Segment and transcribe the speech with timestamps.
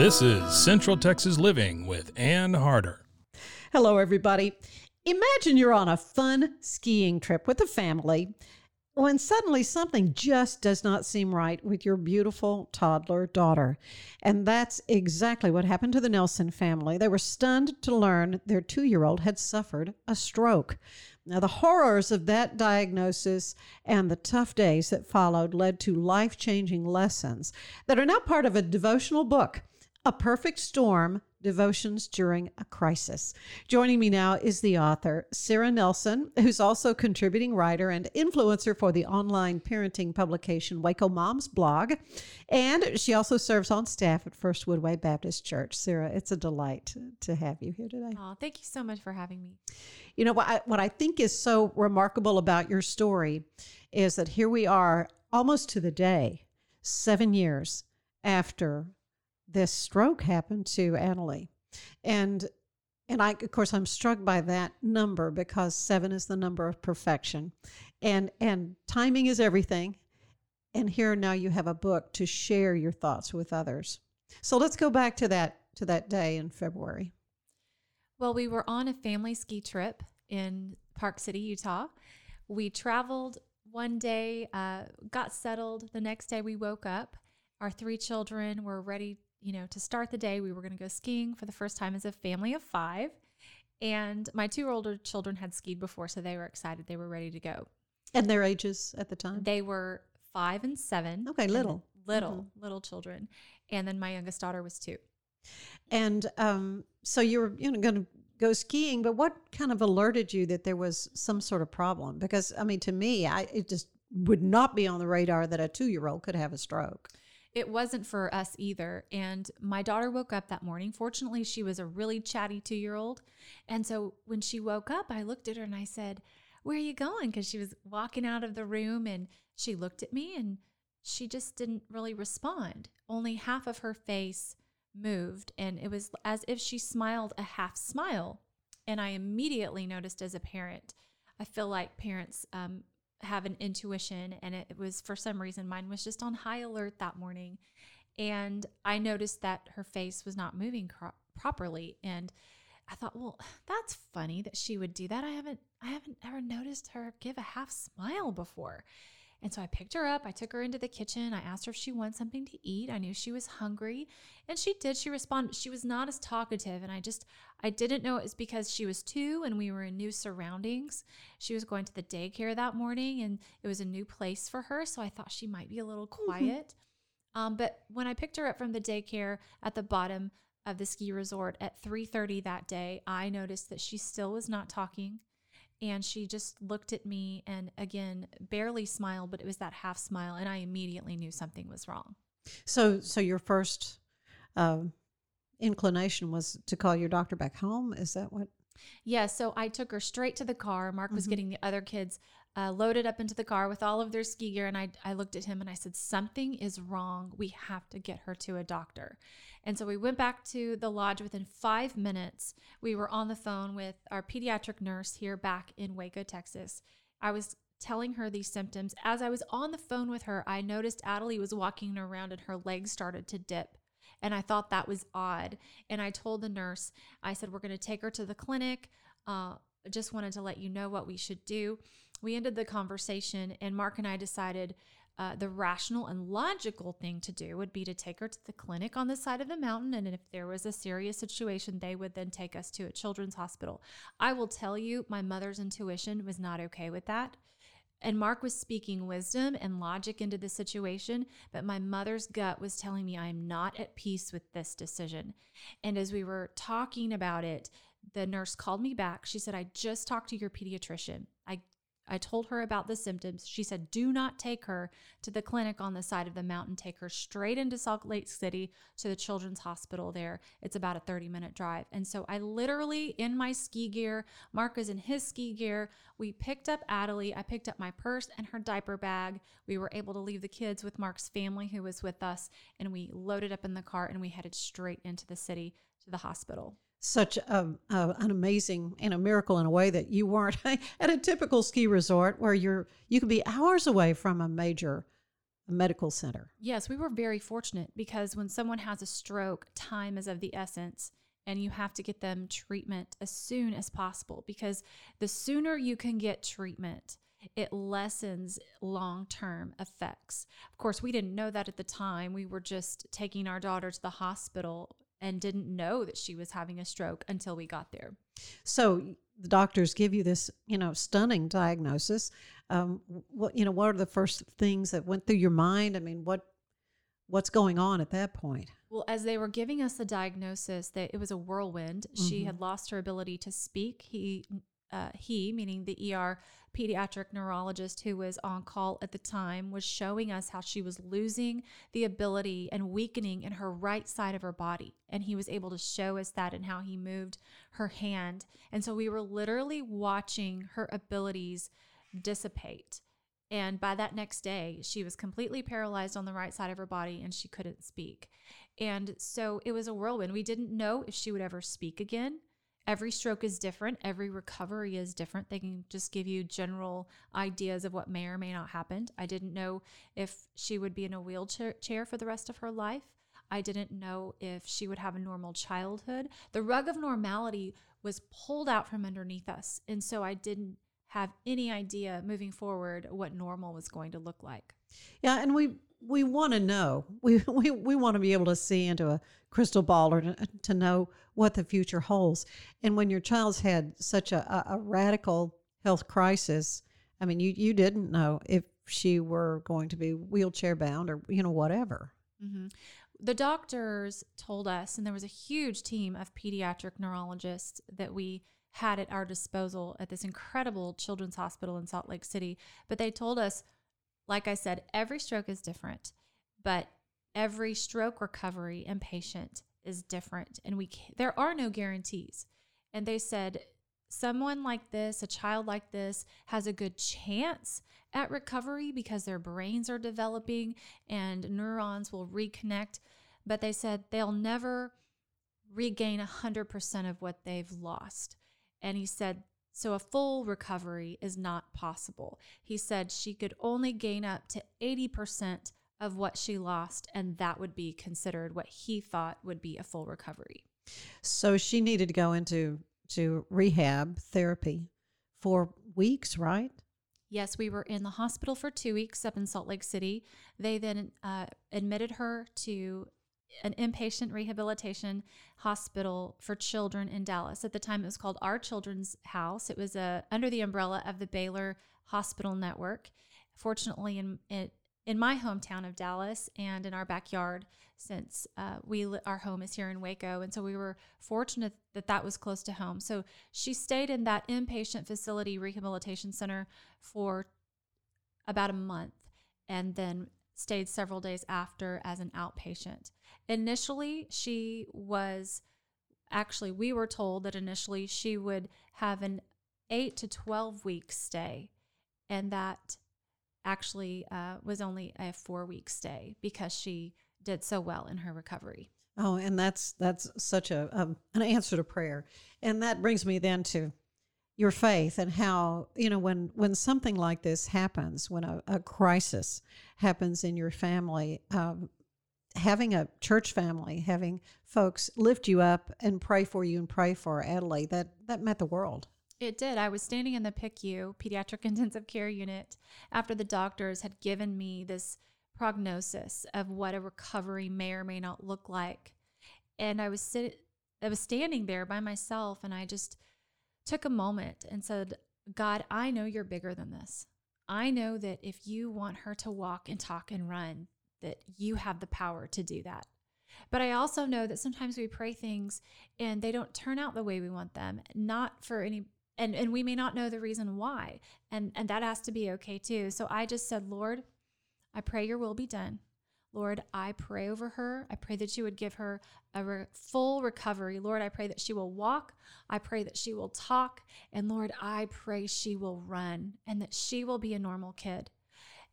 [0.00, 3.04] This is Central Texas Living with Ann Harder.
[3.70, 4.54] Hello, everybody.
[5.04, 8.34] Imagine you're on a fun skiing trip with a family
[8.94, 13.78] when suddenly something just does not seem right with your beautiful toddler daughter.
[14.22, 16.98] And that's exactly what happened to the Nelson family.
[16.98, 20.78] They were stunned to learn their two year old had suffered a stroke.
[21.24, 26.36] Now, the horrors of that diagnosis and the tough days that followed led to life
[26.36, 27.52] changing lessons
[27.86, 29.62] that are now part of a devotional book
[30.06, 33.34] a Perfect Storm Devotions During a Crisis.
[33.68, 38.92] Joining me now is the author, Sarah Nelson, who's also contributing writer and influencer for
[38.92, 41.94] the online parenting publication Waco Moms blog.
[42.48, 45.76] And she also serves on staff at First Woodway Baptist Church.
[45.76, 48.12] Sarah, it's a delight to have you here today.
[48.18, 49.58] Oh, thank you so much for having me.
[50.16, 53.44] You know, what I, what I think is so remarkable about your story
[53.92, 56.46] is that here we are almost to the day,
[56.80, 57.84] seven years
[58.24, 58.86] after
[59.52, 61.48] this stroke happened to Adelie.
[62.04, 62.44] And
[63.08, 66.82] and I of course I'm struck by that number because 7 is the number of
[66.82, 67.52] perfection.
[68.02, 69.96] And and timing is everything.
[70.74, 74.00] And here now you have a book to share your thoughts with others.
[74.42, 77.12] So let's go back to that to that day in February.
[78.18, 81.86] Well, we were on a family ski trip in Park City, Utah.
[82.48, 83.38] We traveled
[83.70, 85.90] one day, uh, got settled.
[85.92, 87.16] The next day, we woke up.
[87.60, 90.78] Our three children were ready you know, to start the day, we were going to
[90.78, 93.10] go skiing for the first time as a family of five.
[93.82, 96.86] And my two older children had skied before, so they were excited.
[96.86, 97.66] They were ready to go.
[98.12, 99.42] And their ages at the time?
[99.42, 100.02] They were
[100.32, 101.26] five and seven.
[101.30, 101.84] Okay, little.
[102.06, 102.62] Little, mm-hmm.
[102.62, 103.28] little children.
[103.70, 104.96] And then my youngest daughter was two.
[105.90, 108.06] And um, so you were, you know, going to
[108.38, 112.18] go skiing, but what kind of alerted you that there was some sort of problem?
[112.18, 115.60] Because, I mean, to me, I it just would not be on the radar that
[115.60, 117.08] a two year old could have a stroke
[117.54, 119.04] it wasn't for us either.
[119.10, 120.92] And my daughter woke up that morning.
[120.92, 123.22] Fortunately, she was a really chatty two year old.
[123.68, 126.22] And so when she woke up, I looked at her and I said,
[126.62, 127.30] Where are you going?
[127.30, 129.26] Because she was walking out of the room and
[129.56, 130.58] she looked at me and
[131.02, 132.88] she just didn't really respond.
[133.08, 134.54] Only half of her face
[134.94, 135.52] moved.
[135.58, 138.40] And it was as if she smiled a half smile.
[138.86, 140.94] And I immediately noticed as a parent,
[141.38, 142.84] I feel like parents um,
[143.22, 146.98] have an intuition and it, was for some reason mine was just on high alert
[146.98, 147.58] that morning.
[148.18, 151.96] And i noticed that her face was not moving cro- properly.
[152.02, 152.32] And
[152.90, 155.24] i thought well that's funny that she would do that.
[155.24, 158.84] I haven't i haven't ever noticed her give a half smile before
[159.42, 160.22] and so I picked her up.
[160.26, 161.32] I took her into the kitchen.
[161.32, 162.90] I asked her if she wanted something to eat.
[162.90, 164.06] I knew she was hungry.
[164.48, 164.96] And she did.
[164.96, 165.54] She responded.
[165.54, 166.82] She was not as talkative.
[166.82, 167.24] And I just,
[167.62, 171.04] I didn't know it was because she was two and we were in new surroundings.
[171.38, 174.62] She was going to the daycare that morning and it was a new place for
[174.62, 174.84] her.
[174.84, 176.24] So I thought she might be a little mm-hmm.
[176.26, 176.74] quiet.
[177.34, 177.40] Mm-hmm.
[177.40, 180.32] Um, but when I picked her up from the daycare at the bottom
[180.66, 184.68] of the ski resort at 3:30 that day, I noticed that she still was not
[184.68, 185.20] talking
[185.82, 189.98] and she just looked at me and again barely smiled but it was that half
[189.98, 192.14] smile and i immediately knew something was wrong.
[192.64, 194.00] So so your first
[194.56, 194.80] uh,
[195.58, 197.92] inclination was to call your doctor back home?
[197.92, 198.48] Is that what?
[199.04, 200.92] Yeah so i took her straight to the car.
[200.92, 201.30] Mark was mm-hmm.
[201.30, 202.18] getting the other kids
[202.56, 205.12] uh, loaded up into the car with all of their ski gear and I, I
[205.12, 207.32] looked at him and i said something is wrong.
[207.36, 209.18] We have to get her to a doctor
[209.64, 212.54] and so we went back to the lodge within five minutes.
[212.80, 216.82] We were on the phone with our pediatric nurse here back in Waco, Texas.
[217.20, 218.94] I was telling her these symptoms.
[219.04, 222.42] As I was on the phone with her, I noticed Adelie was walking around and
[222.42, 223.78] her legs started to dip.
[224.22, 225.56] And I thought that was odd.
[225.88, 226.92] And I told the nurse,
[227.22, 228.90] I said, We're going to take her to the clinic.
[229.26, 229.54] Uh,
[229.90, 231.78] just wanted to let you know what we should do.
[232.22, 234.74] We ended the conversation, and Mark and I decided
[235.18, 238.52] uh, the rational and logical thing to do would be to take her to the
[238.52, 239.92] clinic on the side of the mountain.
[239.92, 243.34] And if there was a serious situation, they would then take us to a children's
[243.34, 243.82] hospital.
[244.18, 247.36] I will tell you, my mother's intuition was not okay with that.
[248.02, 252.78] And Mark was speaking wisdom and logic into the situation, but my mother's gut was
[252.78, 255.34] telling me I'm not at peace with this decision.
[255.84, 257.68] And as we were talking about it,
[258.14, 259.26] the nurse called me back.
[259.26, 261.26] She said, I just talked to your pediatrician.
[261.46, 261.60] I
[262.10, 263.46] I told her about the symptoms.
[263.46, 264.90] She said, Do not take her
[265.22, 266.74] to the clinic on the side of the mountain.
[266.74, 270.40] Take her straight into Salt Lake City to the children's hospital there.
[270.60, 271.86] It's about a 30 minute drive.
[271.92, 275.90] And so I literally, in my ski gear, Mark is in his ski gear.
[276.18, 277.36] We picked up Adelie.
[277.36, 279.40] I picked up my purse and her diaper bag.
[279.68, 282.50] We were able to leave the kids with Mark's family who was with us.
[282.80, 285.74] And we loaded up in the car and we headed straight into the city
[286.04, 290.10] to the hospital such a, a, an amazing and a miracle in a way that
[290.10, 294.40] you weren't at a typical ski resort where you're you could be hours away from
[294.40, 295.06] a major
[295.66, 296.50] medical center.
[296.60, 300.54] Yes, we were very fortunate because when someone has a stroke, time is of the
[300.54, 301.12] essence
[301.46, 304.82] and you have to get them treatment as soon as possible because
[305.18, 307.16] the sooner you can get treatment,
[307.56, 310.46] it lessens long term effects.
[310.70, 312.34] Of course, we didn't know that at the time.
[312.34, 316.50] We were just taking our daughter to the hospital and didn't know that she was
[316.50, 318.14] having a stroke until we got there.
[318.64, 319.02] So
[319.40, 322.30] the doctors give you this, you know, stunning diagnosis.
[322.68, 323.00] Um,
[323.30, 325.96] what you know, what are the first things that went through your mind?
[325.96, 326.42] I mean, what
[327.28, 328.70] what's going on at that point?
[328.90, 332.06] Well, as they were giving us the diagnosis, that it was a whirlwind.
[332.08, 332.28] Mm-hmm.
[332.28, 334.02] She had lost her ability to speak.
[334.02, 334.44] He
[334.92, 336.38] uh, he, meaning the ER
[336.76, 341.00] pediatric neurologist who was on call at the time, was showing us how she was
[341.00, 344.94] losing the ability and weakening in her right side of her body.
[345.08, 347.38] And he was able to show us that and how he moved
[347.72, 348.46] her hand.
[348.72, 351.70] And so we were literally watching her abilities
[352.20, 353.00] dissipate.
[353.50, 356.86] And by that next day, she was completely paralyzed on the right side of her
[356.86, 358.28] body and she couldn't speak.
[358.78, 360.32] And so it was a whirlwind.
[360.32, 362.38] We didn't know if she would ever speak again.
[362.90, 364.00] Every stroke is different.
[364.02, 365.48] Every recovery is different.
[365.48, 369.06] They can just give you general ideas of what may or may not happen.
[369.16, 369.82] I didn't know
[370.16, 373.04] if she would be in a wheelchair for the rest of her life.
[373.48, 376.30] I didn't know if she would have a normal childhood.
[376.50, 379.80] The rug of normality was pulled out from underneath us.
[379.86, 380.76] And so I didn't
[381.06, 384.74] have any idea moving forward what normal was going to look like.
[385.22, 385.74] Yeah, and we
[386.06, 387.04] we want to know.
[387.22, 389.20] We we we want to be able to see into a
[389.50, 392.46] crystal ball or to, to know what the future holds.
[392.82, 396.82] And when your child's had such a, a, radical health crisis,
[397.20, 401.20] I mean, you you didn't know if she were going to be wheelchair bound or
[401.28, 402.12] you know whatever.
[402.42, 402.68] Mm-hmm.
[403.22, 408.42] The doctors told us, and there was a huge team of pediatric neurologists that we
[408.72, 412.56] had at our disposal at this incredible children's hospital in Salt Lake City.
[412.88, 413.64] But they told us,
[414.28, 416.12] like I said, every stroke is different,
[416.62, 416.88] but
[417.34, 422.46] every stroke recovery and patient is different and we there are no guarantees.
[422.92, 423.60] And they said
[424.08, 427.82] someone like this a child like this has a good chance
[428.12, 430.74] at recovery because their brains are developing
[431.08, 432.98] and neurons will reconnect
[433.46, 434.92] but they said they'll never
[435.74, 438.36] regain 100% of what they've lost.
[438.82, 439.42] And he said
[439.80, 444.62] so a full recovery is not possible he said she could only gain up to
[444.82, 449.76] 80% of what she lost, and that would be considered what he thought would be
[449.76, 450.64] a full recovery.
[451.22, 452.78] So she needed to go into
[453.10, 454.88] to rehab therapy
[455.42, 456.72] for weeks, right?
[457.28, 460.24] Yes, we were in the hospital for two weeks up in Salt Lake City.
[460.58, 463.06] They then uh, admitted her to
[463.62, 465.22] an inpatient rehabilitation
[465.56, 467.64] hospital for children in Dallas.
[467.64, 469.70] At the time, it was called Our Children's House.
[469.70, 471.76] It was uh, under the umbrella of the Baylor
[472.06, 473.10] Hospital Network.
[473.54, 474.38] Fortunately, in,
[475.06, 477.66] in my hometown of Dallas and in our backyard
[477.96, 482.06] since uh, we our home is here in Waco and so we were fortunate that
[482.06, 482.98] that was close to home.
[483.00, 486.66] So she stayed in that inpatient facility rehabilitation center
[487.00, 487.46] for
[488.48, 489.14] about a month
[489.68, 490.28] and then
[490.60, 493.10] stayed several days after as an outpatient.
[493.48, 495.62] Initially, she was
[496.30, 499.40] actually we were told that initially she would have an
[499.90, 501.70] 8 to 12 week stay
[502.28, 502.96] and that
[503.64, 508.32] actually uh, was only a four week stay because she did so well in her
[508.32, 508.90] recovery.
[509.18, 512.24] Oh, and that's that's such a um, an answer to prayer,
[512.62, 513.92] and that brings me then to
[514.60, 518.78] your faith and how you know when when something like this happens, when a, a
[518.78, 519.62] crisis
[519.96, 521.88] happens in your family, um,
[522.54, 527.14] having a church family, having folks lift you up and pray for you and pray
[527.14, 529.08] for Adelie, that that meant the world.
[529.40, 529.78] It did.
[529.78, 532.76] I was standing in the PICU, pediatric intensive care unit,
[533.10, 535.16] after the doctors had given me this
[535.56, 539.14] prognosis of what a recovery may or may not look like.
[539.78, 540.60] And I was sit
[541.02, 543.16] I was standing there by myself and I just
[543.90, 545.14] took a moment and said,
[545.52, 547.26] God, I know you're bigger than this.
[547.68, 550.86] I know that if you want her to walk and talk and run,
[551.22, 553.06] that you have the power to do that.
[553.72, 555.82] But I also know that sometimes we pray things
[556.20, 559.06] and they don't turn out the way we want them, not for any
[559.36, 561.18] and and we may not know the reason why.
[561.50, 563.10] And and that has to be okay too.
[563.10, 564.22] So I just said, "Lord,
[564.94, 565.98] I pray your will be done.
[566.52, 568.06] Lord, I pray over her.
[568.10, 569.20] I pray that you would give her
[569.54, 570.98] a re- full recovery.
[570.98, 572.34] Lord, I pray that she will walk.
[572.68, 574.02] I pray that she will talk.
[574.32, 578.30] And Lord, I pray she will run and that she will be a normal kid.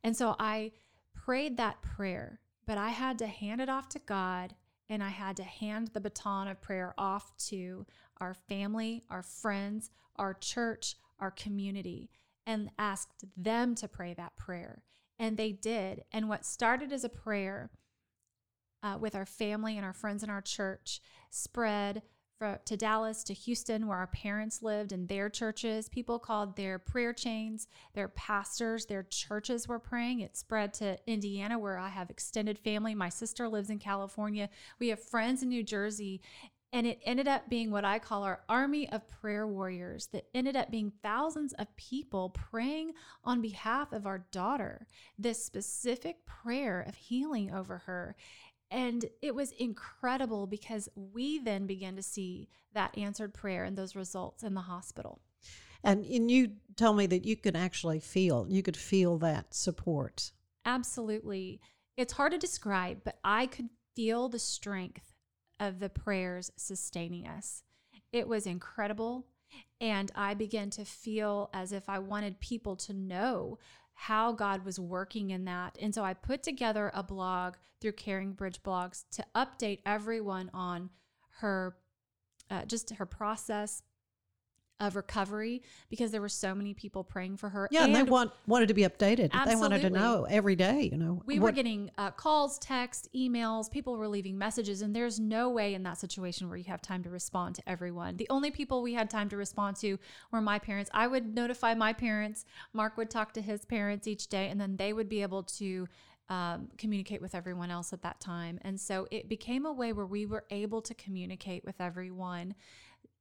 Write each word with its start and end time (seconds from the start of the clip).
And 0.04 0.16
so 0.16 0.36
I 0.38 0.72
prayed 1.14 1.56
that 1.56 1.82
prayer, 1.82 2.40
but 2.66 2.78
I 2.78 2.90
had 2.90 3.18
to 3.18 3.26
hand 3.26 3.60
it 3.60 3.68
off 3.68 3.88
to 3.90 3.98
God 3.98 4.54
and 4.88 5.02
I 5.02 5.08
had 5.08 5.36
to 5.36 5.44
hand 5.44 5.90
the 5.92 6.00
baton 6.00 6.48
of 6.48 6.62
prayer 6.62 6.94
off 6.96 7.36
to 7.48 7.86
our 8.20 8.34
family, 8.34 9.04
our 9.10 9.22
friends, 9.22 9.90
our 10.16 10.34
church, 10.34 10.96
our 11.20 11.30
community, 11.30 12.10
and 12.46 12.70
asked 12.78 13.24
them 13.36 13.74
to 13.74 13.88
pray 13.88 14.14
that 14.14 14.36
prayer. 14.36 14.82
And 15.18 15.36
they 15.36 15.52
did. 15.52 16.04
And 16.12 16.28
what 16.28 16.46
started 16.46 16.92
as 16.92 17.04
a 17.04 17.08
prayer 17.08 17.70
uh, 18.82 18.96
with 19.00 19.14
our 19.14 19.26
family 19.26 19.76
and 19.76 19.84
our 19.84 19.92
friends 19.92 20.22
in 20.22 20.30
our 20.30 20.40
church 20.40 21.00
spread 21.30 22.02
for, 22.38 22.60
to 22.66 22.76
Dallas, 22.76 23.24
to 23.24 23.34
Houston, 23.34 23.88
where 23.88 23.98
our 23.98 24.06
parents 24.06 24.62
lived 24.62 24.92
and 24.92 25.08
their 25.08 25.28
churches. 25.28 25.88
People 25.88 26.18
called 26.18 26.56
their 26.56 26.78
prayer 26.78 27.12
chains, 27.12 27.66
their 27.94 28.08
pastors, 28.08 28.86
their 28.86 29.02
churches 29.02 29.66
were 29.66 29.80
praying. 29.80 30.20
It 30.20 30.36
spread 30.36 30.72
to 30.74 30.98
Indiana, 31.06 31.58
where 31.58 31.78
I 31.78 31.88
have 31.88 32.10
extended 32.10 32.58
family. 32.58 32.94
My 32.94 33.08
sister 33.08 33.48
lives 33.48 33.70
in 33.70 33.80
California. 33.80 34.48
We 34.78 34.88
have 34.88 35.02
friends 35.02 35.42
in 35.42 35.48
New 35.48 35.64
Jersey. 35.64 36.20
And 36.72 36.86
it 36.86 37.00
ended 37.02 37.26
up 37.26 37.48
being 37.48 37.70
what 37.70 37.84
I 37.84 37.98
call 37.98 38.24
our 38.24 38.42
army 38.48 38.90
of 38.90 39.08
prayer 39.08 39.46
warriors 39.46 40.08
that 40.12 40.26
ended 40.34 40.54
up 40.54 40.70
being 40.70 40.92
thousands 41.02 41.54
of 41.54 41.74
people 41.76 42.30
praying 42.30 42.92
on 43.24 43.40
behalf 43.40 43.92
of 43.92 44.06
our 44.06 44.26
daughter, 44.32 44.86
this 45.18 45.42
specific 45.42 46.26
prayer 46.26 46.84
of 46.86 46.94
healing 46.94 47.54
over 47.54 47.78
her. 47.78 48.16
And 48.70 49.06
it 49.22 49.34
was 49.34 49.52
incredible 49.52 50.46
because 50.46 50.90
we 50.94 51.38
then 51.38 51.66
began 51.66 51.96
to 51.96 52.02
see 52.02 52.48
that 52.74 52.96
answered 52.98 53.32
prayer 53.32 53.64
and 53.64 53.76
those 53.76 53.96
results 53.96 54.42
in 54.42 54.52
the 54.52 54.60
hospital. 54.60 55.22
And, 55.82 56.04
and 56.04 56.30
you 56.30 56.52
tell 56.76 56.92
me 56.92 57.06
that 57.06 57.24
you 57.24 57.36
could 57.36 57.56
actually 57.56 58.00
feel, 58.00 58.46
you 58.48 58.62
could 58.62 58.76
feel 58.76 59.16
that 59.18 59.54
support. 59.54 60.32
Absolutely. 60.66 61.60
It's 61.96 62.12
hard 62.12 62.32
to 62.32 62.38
describe, 62.38 62.98
but 63.04 63.18
I 63.24 63.46
could 63.46 63.70
feel 63.96 64.28
the 64.28 64.38
strength 64.38 65.07
of 65.60 65.78
the 65.80 65.88
prayers 65.88 66.50
sustaining 66.56 67.26
us. 67.26 67.62
It 68.12 68.28
was 68.28 68.46
incredible. 68.46 69.26
And 69.80 70.10
I 70.14 70.34
began 70.34 70.70
to 70.70 70.84
feel 70.84 71.50
as 71.54 71.72
if 71.72 71.88
I 71.88 71.98
wanted 71.98 72.40
people 72.40 72.76
to 72.76 72.92
know 72.92 73.58
how 73.94 74.32
God 74.32 74.64
was 74.64 74.78
working 74.78 75.30
in 75.30 75.44
that. 75.46 75.76
And 75.80 75.94
so 75.94 76.04
I 76.04 76.14
put 76.14 76.42
together 76.42 76.90
a 76.94 77.02
blog 77.02 77.54
through 77.80 77.92
Caring 77.92 78.32
Bridge 78.32 78.62
Blogs 78.62 79.04
to 79.12 79.24
update 79.34 79.80
everyone 79.84 80.50
on 80.54 80.90
her, 81.40 81.76
uh, 82.50 82.64
just 82.64 82.90
her 82.90 83.06
process, 83.06 83.82
of 84.80 84.94
recovery 84.94 85.62
because 85.90 86.12
there 86.12 86.20
were 86.20 86.28
so 86.28 86.54
many 86.54 86.72
people 86.72 87.02
praying 87.02 87.36
for 87.36 87.48
her. 87.48 87.68
Yeah, 87.70 87.84
and, 87.84 87.94
and 87.94 88.06
they 88.06 88.10
want 88.10 88.30
wanted 88.46 88.68
to 88.68 88.74
be 88.74 88.82
updated. 88.82 89.30
Absolutely. 89.32 89.54
They 89.54 89.60
wanted 89.60 89.82
to 89.82 89.90
know 89.90 90.26
every 90.30 90.56
day. 90.56 90.88
You 90.90 90.98
know, 90.98 91.22
we 91.26 91.38
what, 91.38 91.46
were 91.46 91.52
getting 91.52 91.90
uh, 91.98 92.12
calls, 92.12 92.58
texts, 92.58 93.08
emails. 93.14 93.70
People 93.70 93.96
were 93.96 94.08
leaving 94.08 94.38
messages, 94.38 94.82
and 94.82 94.94
there's 94.94 95.18
no 95.18 95.50
way 95.50 95.74
in 95.74 95.82
that 95.82 95.98
situation 95.98 96.48
where 96.48 96.56
you 96.56 96.64
have 96.64 96.80
time 96.80 97.02
to 97.02 97.10
respond 97.10 97.56
to 97.56 97.68
everyone. 97.68 98.16
The 98.16 98.28
only 98.30 98.50
people 98.50 98.82
we 98.82 98.94
had 98.94 99.10
time 99.10 99.28
to 99.30 99.36
respond 99.36 99.76
to 99.78 99.98
were 100.30 100.40
my 100.40 100.58
parents. 100.58 100.90
I 100.94 101.06
would 101.06 101.34
notify 101.34 101.74
my 101.74 101.92
parents. 101.92 102.44
Mark 102.72 102.96
would 102.96 103.10
talk 103.10 103.32
to 103.34 103.42
his 103.42 103.64
parents 103.64 104.06
each 104.06 104.28
day, 104.28 104.48
and 104.48 104.60
then 104.60 104.76
they 104.76 104.92
would 104.92 105.08
be 105.08 105.22
able 105.22 105.42
to. 105.44 105.88
Um, 106.30 106.68
communicate 106.76 107.22
with 107.22 107.34
everyone 107.34 107.70
else 107.70 107.94
at 107.94 108.02
that 108.02 108.20
time. 108.20 108.58
And 108.60 108.78
so 108.78 109.08
it 109.10 109.30
became 109.30 109.64
a 109.64 109.72
way 109.72 109.94
where 109.94 110.04
we 110.04 110.26
were 110.26 110.44
able 110.50 110.82
to 110.82 110.92
communicate 110.92 111.64
with 111.64 111.80
everyone 111.80 112.54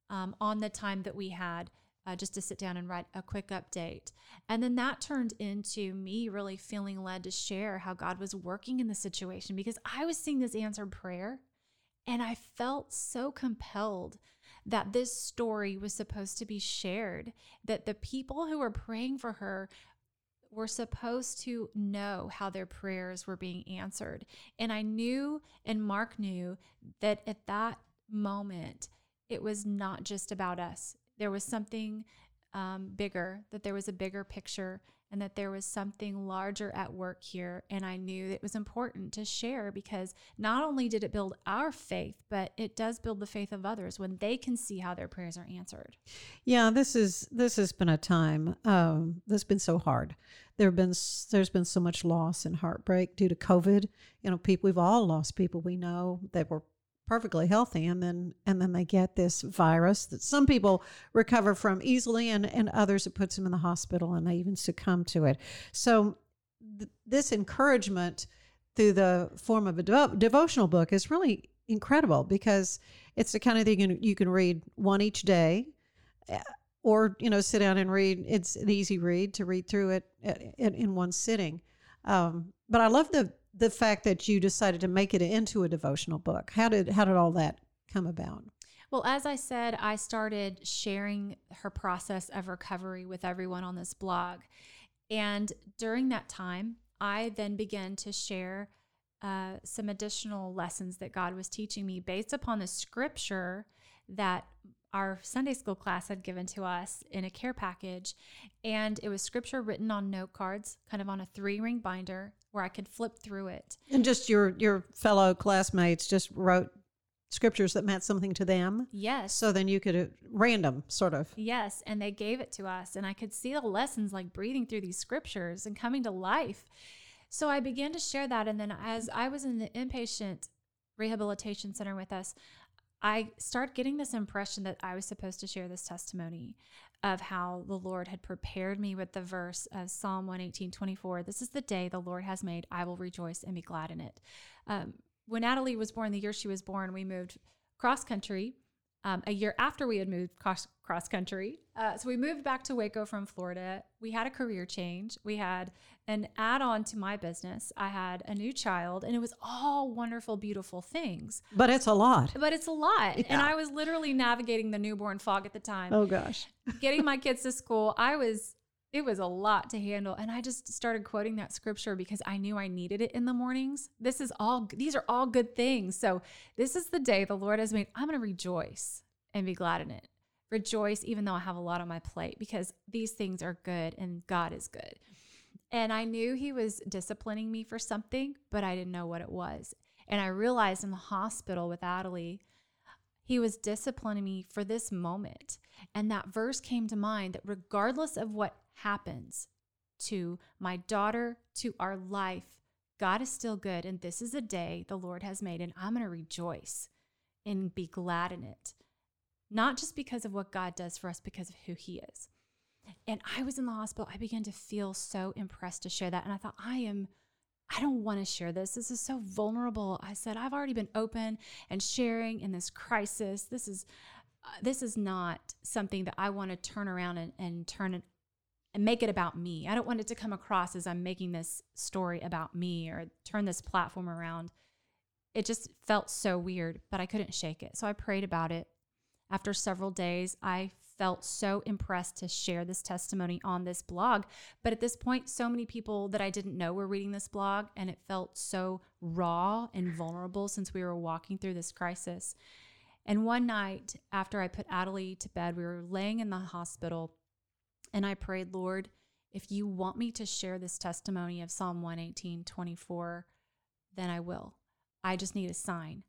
um, 0.09 0.35
on 0.39 0.59
the 0.59 0.69
time 0.69 1.03
that 1.03 1.15
we 1.15 1.29
had 1.29 1.69
uh, 2.05 2.15
just 2.15 2.33
to 2.33 2.41
sit 2.41 2.57
down 2.57 2.77
and 2.77 2.87
write 2.87 3.05
a 3.13 3.21
quick 3.21 3.49
update. 3.49 4.13
And 4.47 4.63
then 4.63 4.75
that 4.75 5.01
turned 5.01 5.33
into 5.39 5.93
me 5.93 6.29
really 6.29 6.55
feeling 6.55 7.03
led 7.03 7.25
to 7.25 7.31
share 7.31 7.79
how 7.79 7.93
God 7.93 8.17
was 8.17 8.33
working 8.33 8.79
in 8.79 8.87
the 8.87 8.95
situation 8.95 9.55
because 9.55 9.77
I 9.85 10.05
was 10.05 10.17
seeing 10.17 10.39
this 10.39 10.55
answered 10.55 10.91
prayer 10.91 11.39
and 12.07 12.23
I 12.23 12.35
felt 12.35 12.93
so 12.93 13.31
compelled 13.31 14.17
that 14.65 14.93
this 14.93 15.13
story 15.13 15.77
was 15.77 15.93
supposed 15.93 16.37
to 16.37 16.45
be 16.45 16.59
shared, 16.59 17.33
that 17.65 17.85
the 17.85 17.93
people 17.93 18.47
who 18.47 18.59
were 18.59 18.71
praying 18.71 19.17
for 19.17 19.33
her 19.33 19.69
were 20.49 20.67
supposed 20.67 21.41
to 21.41 21.69
know 21.75 22.29
how 22.33 22.49
their 22.49 22.65
prayers 22.65 23.27
were 23.27 23.35
being 23.35 23.67
answered. 23.67 24.25
And 24.57 24.71
I 24.71 24.81
knew, 24.81 25.41
and 25.65 25.83
Mark 25.83 26.17
knew, 26.17 26.57
that 27.01 27.21
at 27.27 27.45
that 27.47 27.79
moment, 28.09 28.87
it 29.29 29.41
was 29.41 29.65
not 29.65 30.03
just 30.03 30.31
about 30.31 30.59
us. 30.59 30.95
There 31.17 31.31
was 31.31 31.43
something 31.43 32.05
um, 32.53 32.91
bigger, 32.95 33.41
that 33.51 33.63
there 33.63 33.73
was 33.73 33.87
a 33.87 33.93
bigger 33.93 34.23
picture, 34.23 34.81
and 35.11 35.21
that 35.21 35.35
there 35.35 35.51
was 35.51 35.65
something 35.65 36.27
larger 36.27 36.73
at 36.75 36.93
work 36.93 37.23
here. 37.23 37.63
And 37.69 37.85
I 37.85 37.97
knew 37.97 38.29
it 38.29 38.41
was 38.41 38.55
important 38.55 39.13
to 39.13 39.23
share 39.23 39.71
because 39.71 40.13
not 40.37 40.63
only 40.63 40.89
did 40.89 41.03
it 41.03 41.13
build 41.13 41.35
our 41.45 41.71
faith, 41.71 42.15
but 42.29 42.51
it 42.57 42.75
does 42.75 42.99
build 42.99 43.19
the 43.19 43.25
faith 43.25 43.51
of 43.51 43.65
others 43.65 43.99
when 43.99 44.17
they 44.17 44.37
can 44.37 44.57
see 44.57 44.79
how 44.79 44.93
their 44.93 45.07
prayers 45.07 45.37
are 45.37 45.47
answered. 45.49 45.95
Yeah, 46.43 46.71
this 46.71 46.95
is 46.95 47.27
this 47.31 47.55
has 47.55 47.71
been 47.71 47.89
a 47.89 47.97
time 47.97 48.55
um, 48.65 49.21
that's 49.27 49.45
been 49.45 49.59
so 49.59 49.77
hard. 49.77 50.15
There 50.57 50.67
have 50.67 50.75
been 50.75 50.93
there's 51.31 51.49
been 51.49 51.65
so 51.65 51.79
much 51.79 52.03
loss 52.03 52.45
and 52.45 52.57
heartbreak 52.57 53.15
due 53.15 53.29
to 53.29 53.35
COVID. 53.35 53.85
You 54.21 54.31
know, 54.31 54.37
people 54.37 54.67
we've 54.67 54.77
all 54.77 55.05
lost 55.07 55.35
people 55.35 55.61
we 55.61 55.77
know 55.77 56.19
that 56.33 56.49
were 56.49 56.63
perfectly 57.07 57.47
healthy 57.47 57.85
and 57.85 58.03
then 58.03 58.33
and 58.45 58.61
then 58.61 58.73
they 58.73 58.83
get 58.83 59.15
this 59.15 59.41
virus 59.41 60.05
that 60.07 60.21
some 60.21 60.45
people 60.45 60.83
recover 61.13 61.55
from 61.55 61.79
easily 61.81 62.29
and 62.29 62.45
and 62.45 62.69
others 62.69 63.07
it 63.07 63.15
puts 63.15 63.35
them 63.35 63.45
in 63.45 63.51
the 63.51 63.57
hospital 63.57 64.13
and 64.13 64.27
they 64.27 64.35
even 64.35 64.55
succumb 64.55 65.03
to 65.05 65.25
it. 65.25 65.37
So 65.71 66.17
th- 66.77 66.91
this 67.05 67.31
encouragement 67.31 68.27
through 68.75 68.93
the 68.93 69.31
form 69.37 69.67
of 69.67 69.79
a 69.79 69.83
devo- 69.83 70.19
devotional 70.19 70.67
book 70.67 70.93
is 70.93 71.09
really 71.09 71.49
incredible 71.67 72.23
because 72.23 72.79
it's 73.15 73.31
the 73.31 73.39
kind 73.39 73.57
of 73.57 73.65
thing 73.65 73.79
you 73.79 73.87
can, 73.87 74.03
you 74.03 74.15
can 74.15 74.29
read 74.29 74.61
one 74.75 75.01
each 75.01 75.23
day 75.23 75.65
eh, 76.29 76.39
or 76.83 77.15
you 77.19 77.29
know 77.29 77.41
sit 77.41 77.59
down 77.59 77.77
and 77.77 77.91
read. 77.91 78.23
It's 78.27 78.55
an 78.55 78.69
easy 78.69 78.99
read 78.99 79.33
to 79.35 79.45
read 79.45 79.67
through 79.67 79.91
it 79.91 80.03
eh, 80.23 80.35
in, 80.57 80.73
in 80.75 80.95
one 80.95 81.11
sitting. 81.11 81.61
Um, 82.05 82.53
but 82.69 82.79
i 82.79 82.87
love 82.87 83.11
the 83.11 83.33
the 83.57 83.69
fact 83.69 84.03
that 84.03 84.27
you 84.27 84.39
decided 84.39 84.81
to 84.81 84.87
make 84.87 85.13
it 85.13 85.21
into 85.21 85.63
a 85.63 85.69
devotional 85.69 86.19
book. 86.19 86.51
How 86.51 86.69
did 86.69 86.89
how 86.89 87.05
did 87.05 87.15
all 87.15 87.31
that 87.31 87.59
come 87.91 88.07
about? 88.07 88.43
Well, 88.91 89.03
as 89.05 89.25
I 89.25 89.35
said, 89.35 89.77
I 89.81 89.97
started 89.97 90.65
sharing 90.65 91.35
her 91.51 91.69
process 91.69 92.29
of 92.29 92.47
recovery 92.47 93.05
with 93.05 93.25
everyone 93.25 93.63
on 93.63 93.75
this 93.75 93.93
blog. 93.93 94.39
And 95.09 95.51
during 95.77 96.09
that 96.09 96.29
time, 96.29 96.77
I 97.01 97.33
then 97.35 97.55
began 97.55 97.95
to 97.97 98.13
share 98.13 98.69
uh, 99.21 99.55
some 99.63 99.89
additional 99.89 100.53
lessons 100.53 100.97
that 100.97 101.11
God 101.11 101.35
was 101.35 101.49
teaching 101.49 101.85
me 101.85 101.99
based 101.99 102.33
upon 102.33 102.59
the 102.59 102.67
scripture 102.67 103.65
that 104.09 104.45
our 104.93 105.19
Sunday 105.21 105.53
school 105.53 105.75
class 105.75 106.07
had 106.07 106.23
given 106.23 106.45
to 106.47 106.63
us 106.63 107.03
in 107.11 107.23
a 107.23 107.29
care 107.29 107.53
package. 107.53 108.15
And 108.63 108.99
it 109.03 109.09
was 109.09 109.21
scripture 109.21 109.61
written 109.61 109.91
on 109.91 110.09
note 110.09 110.33
cards, 110.33 110.77
kind 110.89 111.01
of 111.01 111.09
on 111.09 111.21
a 111.21 111.27
three 111.33 111.59
ring 111.59 111.79
binder 111.79 112.33
where 112.51 112.63
I 112.63 112.69
could 112.69 112.87
flip 112.87 113.19
through 113.19 113.47
it. 113.47 113.77
And 113.91 114.03
just 114.03 114.29
your 114.29 114.55
your 114.57 114.85
fellow 114.95 115.33
classmates 115.33 116.07
just 116.07 116.31
wrote 116.33 116.71
scriptures 117.29 117.73
that 117.73 117.83
meant 117.83 118.03
something 118.03 118.33
to 118.33 118.45
them. 118.45 118.87
Yes. 118.91 119.33
So 119.33 119.51
then 119.51 119.67
you 119.67 119.79
could 119.79 119.95
uh, 119.95 120.05
random 120.31 120.83
sort 120.87 121.13
of. 121.13 121.29
Yes, 121.35 121.83
and 121.85 122.01
they 122.01 122.11
gave 122.11 122.39
it 122.39 122.53
to 122.53 122.67
us 122.67 122.95
and 122.95 123.05
I 123.05 123.13
could 123.13 123.33
see 123.33 123.53
the 123.53 123.61
lessons 123.61 124.13
like 124.13 124.33
breathing 124.33 124.65
through 124.65 124.81
these 124.81 124.97
scriptures 124.97 125.65
and 125.65 125.75
coming 125.75 126.03
to 126.03 126.11
life. 126.11 126.69
So 127.29 127.49
I 127.49 127.59
began 127.59 127.91
to 127.91 127.99
share 127.99 128.27
that. 128.29 128.47
And 128.47 128.59
then 128.59 128.73
as 128.83 129.09
I 129.13 129.27
was 129.27 129.43
in 129.43 129.59
the 129.59 129.69
inpatient 129.69 130.47
rehabilitation 130.97 131.75
center 131.75 131.95
with 131.95 132.11
us, 132.11 132.33
I 133.01 133.29
start 133.37 133.75
getting 133.75 133.97
this 133.97 134.13
impression 134.13 134.63
that 134.63 134.77
I 134.81 134.95
was 134.95 135.05
supposed 135.05 135.39
to 135.41 135.47
share 135.47 135.67
this 135.67 135.83
testimony 135.83 136.55
of 137.03 137.21
how 137.21 137.63
the 137.67 137.77
Lord 137.77 138.07
had 138.07 138.23
prepared 138.23 138.79
me 138.79 138.95
with 138.95 139.13
the 139.13 139.21
verse 139.21 139.67
of 139.71 139.91
Psalm 139.91 140.25
118 140.25 140.71
24. 140.71 141.23
This 141.23 141.41
is 141.41 141.49
the 141.49 141.61
day 141.61 141.89
the 141.89 141.99
Lord 141.99 142.23
has 142.23 142.43
made. 142.43 142.65
I 142.71 142.83
will 142.85 142.97
rejoice 142.97 143.43
and 143.43 143.53
be 143.53 143.61
glad 143.61 143.91
in 143.91 144.01
it. 144.01 144.19
Um, 144.65 144.93
when 145.27 145.43
Adelie 145.43 145.77
was 145.77 145.91
born, 145.91 146.11
the 146.11 146.19
year 146.19 146.33
she 146.33 146.47
was 146.47 146.61
born, 146.61 146.93
we 146.93 147.03
moved 147.03 147.37
cross 147.77 148.03
country 148.03 148.55
um, 149.07 149.23
a 149.25 149.31
year 149.31 149.55
after 149.57 149.87
we 149.87 149.99
had 149.99 150.09
moved 150.09 150.37
cross, 150.37 150.67
cross 150.83 151.07
country. 151.07 151.59
Uh, 151.77 151.95
so 151.95 152.09
we 152.09 152.17
moved 152.17 152.43
back 152.43 152.61
to 152.63 152.75
Waco 152.75 153.05
from 153.05 153.25
Florida. 153.25 153.81
We 154.01 154.11
had 154.11 154.27
a 154.27 154.29
career 154.29 154.65
change. 154.65 155.17
We 155.23 155.37
had 155.37 155.71
an 156.09 156.27
add 156.37 156.61
on 156.61 156.83
to 156.85 156.97
my 156.97 157.15
business. 157.15 157.71
I 157.77 157.87
had 157.87 158.21
a 158.25 158.35
new 158.35 158.51
child, 158.51 159.05
and 159.05 159.15
it 159.15 159.19
was 159.19 159.33
all 159.41 159.91
wonderful, 159.91 160.35
beautiful 160.35 160.81
things. 160.81 161.41
But 161.55 161.69
it's 161.69 161.85
a 161.85 161.93
lot. 161.93 162.33
But 162.37 162.51
it's 162.51 162.67
a 162.67 162.71
lot. 162.71 163.17
Yeah. 163.17 163.25
And 163.29 163.41
I 163.41 163.55
was 163.55 163.71
literally 163.71 164.11
navigating 164.11 164.71
the 164.71 164.79
newborn 164.79 165.19
fog 165.19 165.45
at 165.45 165.53
the 165.53 165.59
time. 165.59 165.93
Oh, 165.93 166.05
gosh. 166.05 166.45
Getting 166.81 167.05
my 167.05 167.15
kids 167.15 167.43
to 167.43 167.53
school, 167.53 167.93
I 167.97 168.17
was 168.17 168.56
it 168.93 169.03
was 169.03 169.19
a 169.19 169.25
lot 169.25 169.69
to 169.69 169.79
handle 169.79 170.13
and 170.13 170.31
i 170.31 170.41
just 170.41 170.71
started 170.71 171.03
quoting 171.03 171.35
that 171.35 171.53
scripture 171.53 171.95
because 171.95 172.21
i 172.25 172.37
knew 172.37 172.57
i 172.57 172.67
needed 172.67 173.01
it 173.01 173.11
in 173.11 173.25
the 173.25 173.33
mornings. 173.33 173.89
This 173.99 174.21
is 174.21 174.31
all 174.39 174.67
these 174.73 174.95
are 174.95 175.03
all 175.07 175.25
good 175.25 175.55
things. 175.55 175.97
So 175.97 176.21
this 176.55 176.75
is 176.75 176.89
the 176.89 176.99
day 176.99 177.25
the 177.25 177.35
lord 177.35 177.59
has 177.59 177.73
made. 177.73 177.87
I'm 177.95 178.07
going 178.07 178.19
to 178.19 178.23
rejoice 178.23 179.03
and 179.33 179.45
be 179.45 179.53
glad 179.53 179.81
in 179.81 179.91
it. 179.91 180.07
Rejoice 180.51 181.03
even 181.03 181.25
though 181.25 181.33
i 181.33 181.39
have 181.39 181.57
a 181.57 181.61
lot 181.61 181.81
on 181.81 181.87
my 181.87 181.99
plate 181.99 182.37
because 182.39 182.73
these 182.89 183.11
things 183.11 183.43
are 183.43 183.59
good 183.63 183.95
and 183.97 184.25
god 184.27 184.53
is 184.53 184.67
good. 184.67 184.95
And 185.71 185.91
i 185.91 186.05
knew 186.05 186.35
he 186.35 186.53
was 186.53 186.81
disciplining 186.87 187.51
me 187.51 187.63
for 187.63 187.79
something 187.79 188.35
but 188.51 188.63
i 188.63 188.75
didn't 188.75 188.91
know 188.91 189.07
what 189.07 189.21
it 189.21 189.31
was. 189.31 189.73
And 190.07 190.21
i 190.21 190.27
realized 190.27 190.83
in 190.83 190.91
the 190.91 190.97
hospital 190.97 191.67
with 191.67 191.81
adelie 191.81 192.39
he 193.27 193.39
was 193.39 193.57
disciplining 193.57 194.23
me 194.23 194.45
for 194.53 194.63
this 194.63 194.89
moment. 194.89 195.57
And 195.93 196.09
that 196.09 196.29
verse 196.29 196.61
came 196.61 196.87
to 196.87 196.95
mind 196.95 197.33
that 197.33 197.41
regardless 197.43 198.15
of 198.15 198.31
what 198.31 198.55
happens 198.77 199.47
to 199.99 200.39
my 200.59 200.77
daughter, 200.77 201.37
to 201.55 201.73
our 201.79 201.97
life, 201.97 202.43
God 202.99 203.21
is 203.21 203.31
still 203.31 203.55
good. 203.55 203.85
And 203.85 204.01
this 204.01 204.21
is 204.21 204.33
a 204.33 204.41
day 204.41 204.85
the 204.87 204.97
Lord 204.97 205.23
has 205.23 205.41
made, 205.41 205.61
and 205.61 205.73
I'm 205.75 205.93
going 205.93 206.03
to 206.03 206.09
rejoice 206.09 206.89
and 207.45 207.73
be 207.73 207.87
glad 207.87 208.31
in 208.31 208.43
it. 208.43 208.73
Not 209.49 209.77
just 209.77 209.95
because 209.95 210.25
of 210.25 210.33
what 210.33 210.51
God 210.51 210.75
does 210.75 210.97
for 210.97 211.09
us, 211.09 211.19
because 211.19 211.49
of 211.49 211.55
who 211.65 211.73
He 211.73 212.01
is. 212.13 212.29
And 213.07 213.21
I 213.37 213.43
was 213.43 213.57
in 213.57 213.65
the 213.65 213.71
hospital. 213.71 214.09
I 214.13 214.17
began 214.17 214.43
to 214.43 214.51
feel 214.51 214.93
so 214.93 215.33
impressed 215.35 215.83
to 215.83 215.89
share 215.89 216.09
that. 216.09 216.23
And 216.23 216.33
I 216.33 216.37
thought, 216.37 216.55
I 216.63 216.77
am 216.77 217.07
I 217.75 217.81
don't 217.81 218.03
want 218.03 218.19
to 218.19 218.25
share 218.25 218.51
this. 218.51 218.75
This 218.75 218.91
is 218.91 219.01
so 219.01 219.19
vulnerable. 219.23 219.99
I 220.01 220.13
said, 220.13 220.37
I've 220.37 220.53
already 220.53 220.73
been 220.73 220.87
open 220.95 221.37
and 221.69 221.83
sharing 221.83 222.39
in 222.39 222.51
this 222.51 222.69
crisis. 222.69 223.43
This 223.43 223.67
is 223.67 223.85
uh, 224.45 224.49
this 224.61 224.81
is 224.81 224.95
not 224.95 225.41
something 225.63 226.05
that 226.05 226.13
I 226.17 226.29
want 226.29 226.51
to 226.51 226.57
turn 226.57 226.87
around 226.87 227.17
and, 227.17 227.33
and 227.37 227.67
turn 227.67 227.93
it 227.93 228.03
and 228.77 228.85
make 228.85 229.01
it 229.01 229.09
about 229.09 229.35
me. 229.35 229.67
I 229.67 229.73
don't 229.73 229.87
want 229.87 230.01
it 230.01 230.07
to 230.09 230.13
come 230.13 230.31
across 230.31 230.75
as 230.75 230.85
I'm 230.85 231.01
making 231.01 231.31
this 231.31 231.63
story 231.73 232.21
about 232.21 232.53
me 232.53 232.89
or 232.89 233.07
turn 233.25 233.45
this 233.45 233.59
platform 233.59 234.07
around. 234.07 234.51
It 235.33 235.47
just 235.47 235.69
felt 235.87 236.11
so 236.11 236.37
weird, 236.37 236.79
but 236.91 236.99
I 236.99 237.07
couldn't 237.07 237.33
shake 237.33 237.63
it. 237.63 237.75
So 237.75 237.87
I 237.87 237.93
prayed 237.93 238.23
about 238.23 238.51
it. 238.51 238.67
After 239.31 239.51
several 239.51 239.89
days, 239.89 240.37
I 240.43 240.69
felt 240.99 241.25
so 241.25 241.63
impressed 241.65 242.17
to 242.17 242.27
share 242.27 242.65
this 242.65 242.83
testimony 242.83 243.41
on 243.43 243.63
this 243.63 243.81
blog. 243.81 244.25
But 244.63 244.73
at 244.73 244.79
this 244.79 244.95
point, 244.95 245.27
so 245.27 245.49
many 245.49 245.65
people 245.65 246.07
that 246.09 246.21
I 246.21 246.29
didn't 246.29 246.55
know 246.55 246.71
were 246.71 246.87
reading 246.87 247.09
this 247.09 247.27
blog, 247.27 247.69
and 247.75 247.89
it 247.89 247.97
felt 248.07 248.37
so 248.37 248.81
raw 249.01 249.69
and 249.73 249.91
vulnerable 249.91 250.47
since 250.47 250.71
we 250.71 250.83
were 250.83 250.95
walking 250.95 251.39
through 251.39 251.55
this 251.55 251.71
crisis. 251.71 252.35
And 253.07 253.25
one 253.25 253.47
night 253.47 253.95
after 254.11 254.39
I 254.39 254.49
put 254.49 254.67
Adelie 254.67 255.17
to 255.17 255.29
bed, 255.29 255.57
we 255.57 255.63
were 255.63 255.83
laying 255.89 256.19
in 256.19 256.29
the 256.29 256.37
hospital, 256.37 257.13
and 257.97 258.05
I 258.05 258.13
prayed, 258.13 258.53
Lord, 258.53 258.89
if 259.33 259.51
you 259.51 259.65
want 259.65 259.97
me 259.97 260.11
to 260.11 260.25
share 260.25 260.59
this 260.59 260.77
testimony 260.77 261.41
of 261.41 261.49
Psalm 261.49 261.81
118 261.81 262.43
24, 262.43 263.25
then 263.95 264.11
I 264.11 264.19
will. 264.19 264.53
I 265.03 265.15
just 265.15 265.33
need 265.33 265.49
a 265.49 265.55
sign 265.55 266.03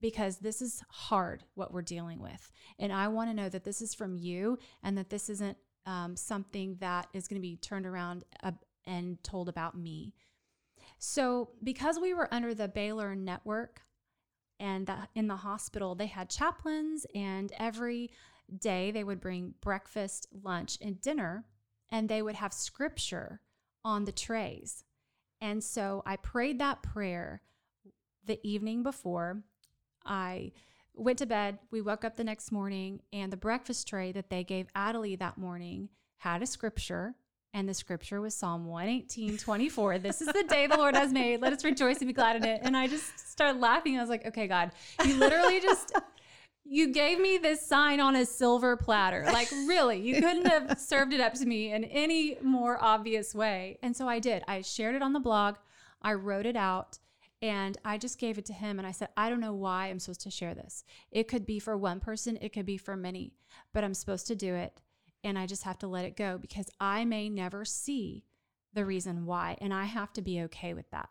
because 0.00 0.38
this 0.38 0.62
is 0.62 0.82
hard 0.88 1.44
what 1.54 1.70
we're 1.70 1.82
dealing 1.82 2.18
with. 2.18 2.50
And 2.78 2.90
I 2.90 3.08
want 3.08 3.28
to 3.28 3.34
know 3.34 3.50
that 3.50 3.62
this 3.62 3.82
is 3.82 3.94
from 3.94 4.16
you 4.16 4.58
and 4.82 4.96
that 4.96 5.10
this 5.10 5.28
isn't 5.28 5.58
um, 5.84 6.16
something 6.16 6.78
that 6.80 7.08
is 7.12 7.28
going 7.28 7.42
to 7.42 7.46
be 7.46 7.56
turned 7.56 7.84
around 7.84 8.24
uh, 8.42 8.52
and 8.86 9.22
told 9.22 9.50
about 9.50 9.76
me. 9.76 10.14
So, 10.98 11.50
because 11.62 11.98
we 12.00 12.14
were 12.14 12.32
under 12.32 12.54
the 12.54 12.68
Baylor 12.68 13.14
network 13.14 13.82
and 14.58 14.86
the, 14.86 14.96
in 15.14 15.28
the 15.28 15.36
hospital, 15.36 15.94
they 15.94 16.06
had 16.06 16.30
chaplains, 16.30 17.04
and 17.14 17.52
every 17.58 18.10
day 18.58 18.90
they 18.90 19.04
would 19.04 19.20
bring 19.20 19.54
breakfast, 19.60 20.26
lunch, 20.42 20.78
and 20.80 21.00
dinner, 21.00 21.44
and 21.90 22.08
they 22.08 22.22
would 22.22 22.36
have 22.36 22.52
scripture 22.52 23.40
on 23.84 24.04
the 24.04 24.12
trays. 24.12 24.84
And 25.40 25.62
so 25.62 26.02
I 26.06 26.16
prayed 26.16 26.58
that 26.60 26.82
prayer 26.82 27.42
the 28.24 28.40
evening 28.42 28.82
before 28.82 29.42
I 30.04 30.52
went 30.94 31.18
to 31.18 31.26
bed. 31.26 31.58
We 31.70 31.80
woke 31.80 32.04
up 32.04 32.16
the 32.16 32.24
next 32.24 32.50
morning, 32.52 33.02
and 33.12 33.32
the 33.32 33.36
breakfast 33.36 33.88
tray 33.88 34.12
that 34.12 34.30
they 34.30 34.44
gave 34.44 34.72
Adelie 34.74 35.18
that 35.18 35.38
morning 35.38 35.88
had 36.18 36.42
a 36.42 36.46
scripture. 36.46 37.14
And 37.52 37.68
the 37.68 37.74
scripture 37.74 38.20
was 38.20 38.34
Psalm 38.34 38.66
118, 38.66 39.38
24. 39.38 39.98
this 39.98 40.20
is 40.20 40.26
the 40.26 40.42
day 40.48 40.66
the 40.66 40.76
Lord 40.76 40.96
has 40.96 41.12
made. 41.12 41.40
Let 41.40 41.52
us 41.52 41.62
rejoice 41.62 41.98
and 41.98 42.08
be 42.08 42.12
glad 42.12 42.34
in 42.34 42.44
it. 42.44 42.62
And 42.64 42.76
I 42.76 42.88
just 42.88 43.30
started 43.30 43.60
laughing. 43.60 43.96
I 43.96 44.00
was 44.00 44.10
like, 44.10 44.26
okay, 44.26 44.48
God, 44.48 44.72
you 45.04 45.14
literally 45.16 45.60
just, 45.60 45.92
you 46.64 46.92
gave 46.92 47.20
me 47.20 47.38
this 47.38 47.64
sign 47.64 48.00
on 48.00 48.16
a 48.16 48.24
silver 48.24 48.76
platter. 48.76 49.24
Like, 49.32 49.50
really, 49.66 50.00
you 50.00 50.20
couldn't 50.20 50.46
have 50.46 50.78
served 50.78 51.12
it 51.12 51.20
up 51.20 51.34
to 51.34 51.46
me 51.46 51.72
in 51.72 51.84
any 51.84 52.38
more 52.42 52.82
obvious 52.82 53.34
way. 53.34 53.78
And 53.82 53.96
so 53.96 54.08
I 54.08 54.18
did. 54.18 54.42
I 54.48 54.62
shared 54.62 54.94
it 54.94 55.02
on 55.02 55.12
the 55.12 55.20
blog, 55.20 55.56
I 56.02 56.14
wrote 56.14 56.46
it 56.46 56.56
out. 56.56 56.98
And 57.42 57.76
I 57.84 57.98
just 57.98 58.18
gave 58.18 58.38
it 58.38 58.46
to 58.46 58.54
him 58.54 58.78
and 58.78 58.88
I 58.88 58.92
said, 58.92 59.08
I 59.18 59.28
don't 59.28 59.40
know 59.40 59.52
why 59.52 59.88
I'm 59.88 59.98
supposed 59.98 60.22
to 60.22 60.30
share 60.30 60.54
this. 60.54 60.82
It 61.10 61.28
could 61.28 61.44
be 61.44 61.58
for 61.58 61.76
one 61.76 62.00
person, 62.00 62.38
it 62.40 62.54
could 62.54 62.64
be 62.64 62.78
for 62.78 62.96
many, 62.96 63.34
but 63.74 63.84
I'm 63.84 63.92
supposed 63.92 64.26
to 64.28 64.34
do 64.34 64.54
it. 64.54 64.80
And 65.22 65.38
I 65.38 65.46
just 65.46 65.64
have 65.64 65.78
to 65.80 65.86
let 65.86 66.06
it 66.06 66.16
go 66.16 66.38
because 66.38 66.70
I 66.80 67.04
may 67.04 67.28
never 67.28 67.66
see 67.66 68.24
the 68.72 68.86
reason 68.86 69.26
why. 69.26 69.58
And 69.60 69.74
I 69.74 69.84
have 69.84 70.12
to 70.14 70.22
be 70.22 70.40
okay 70.42 70.72
with 70.72 70.90
that. 70.90 71.10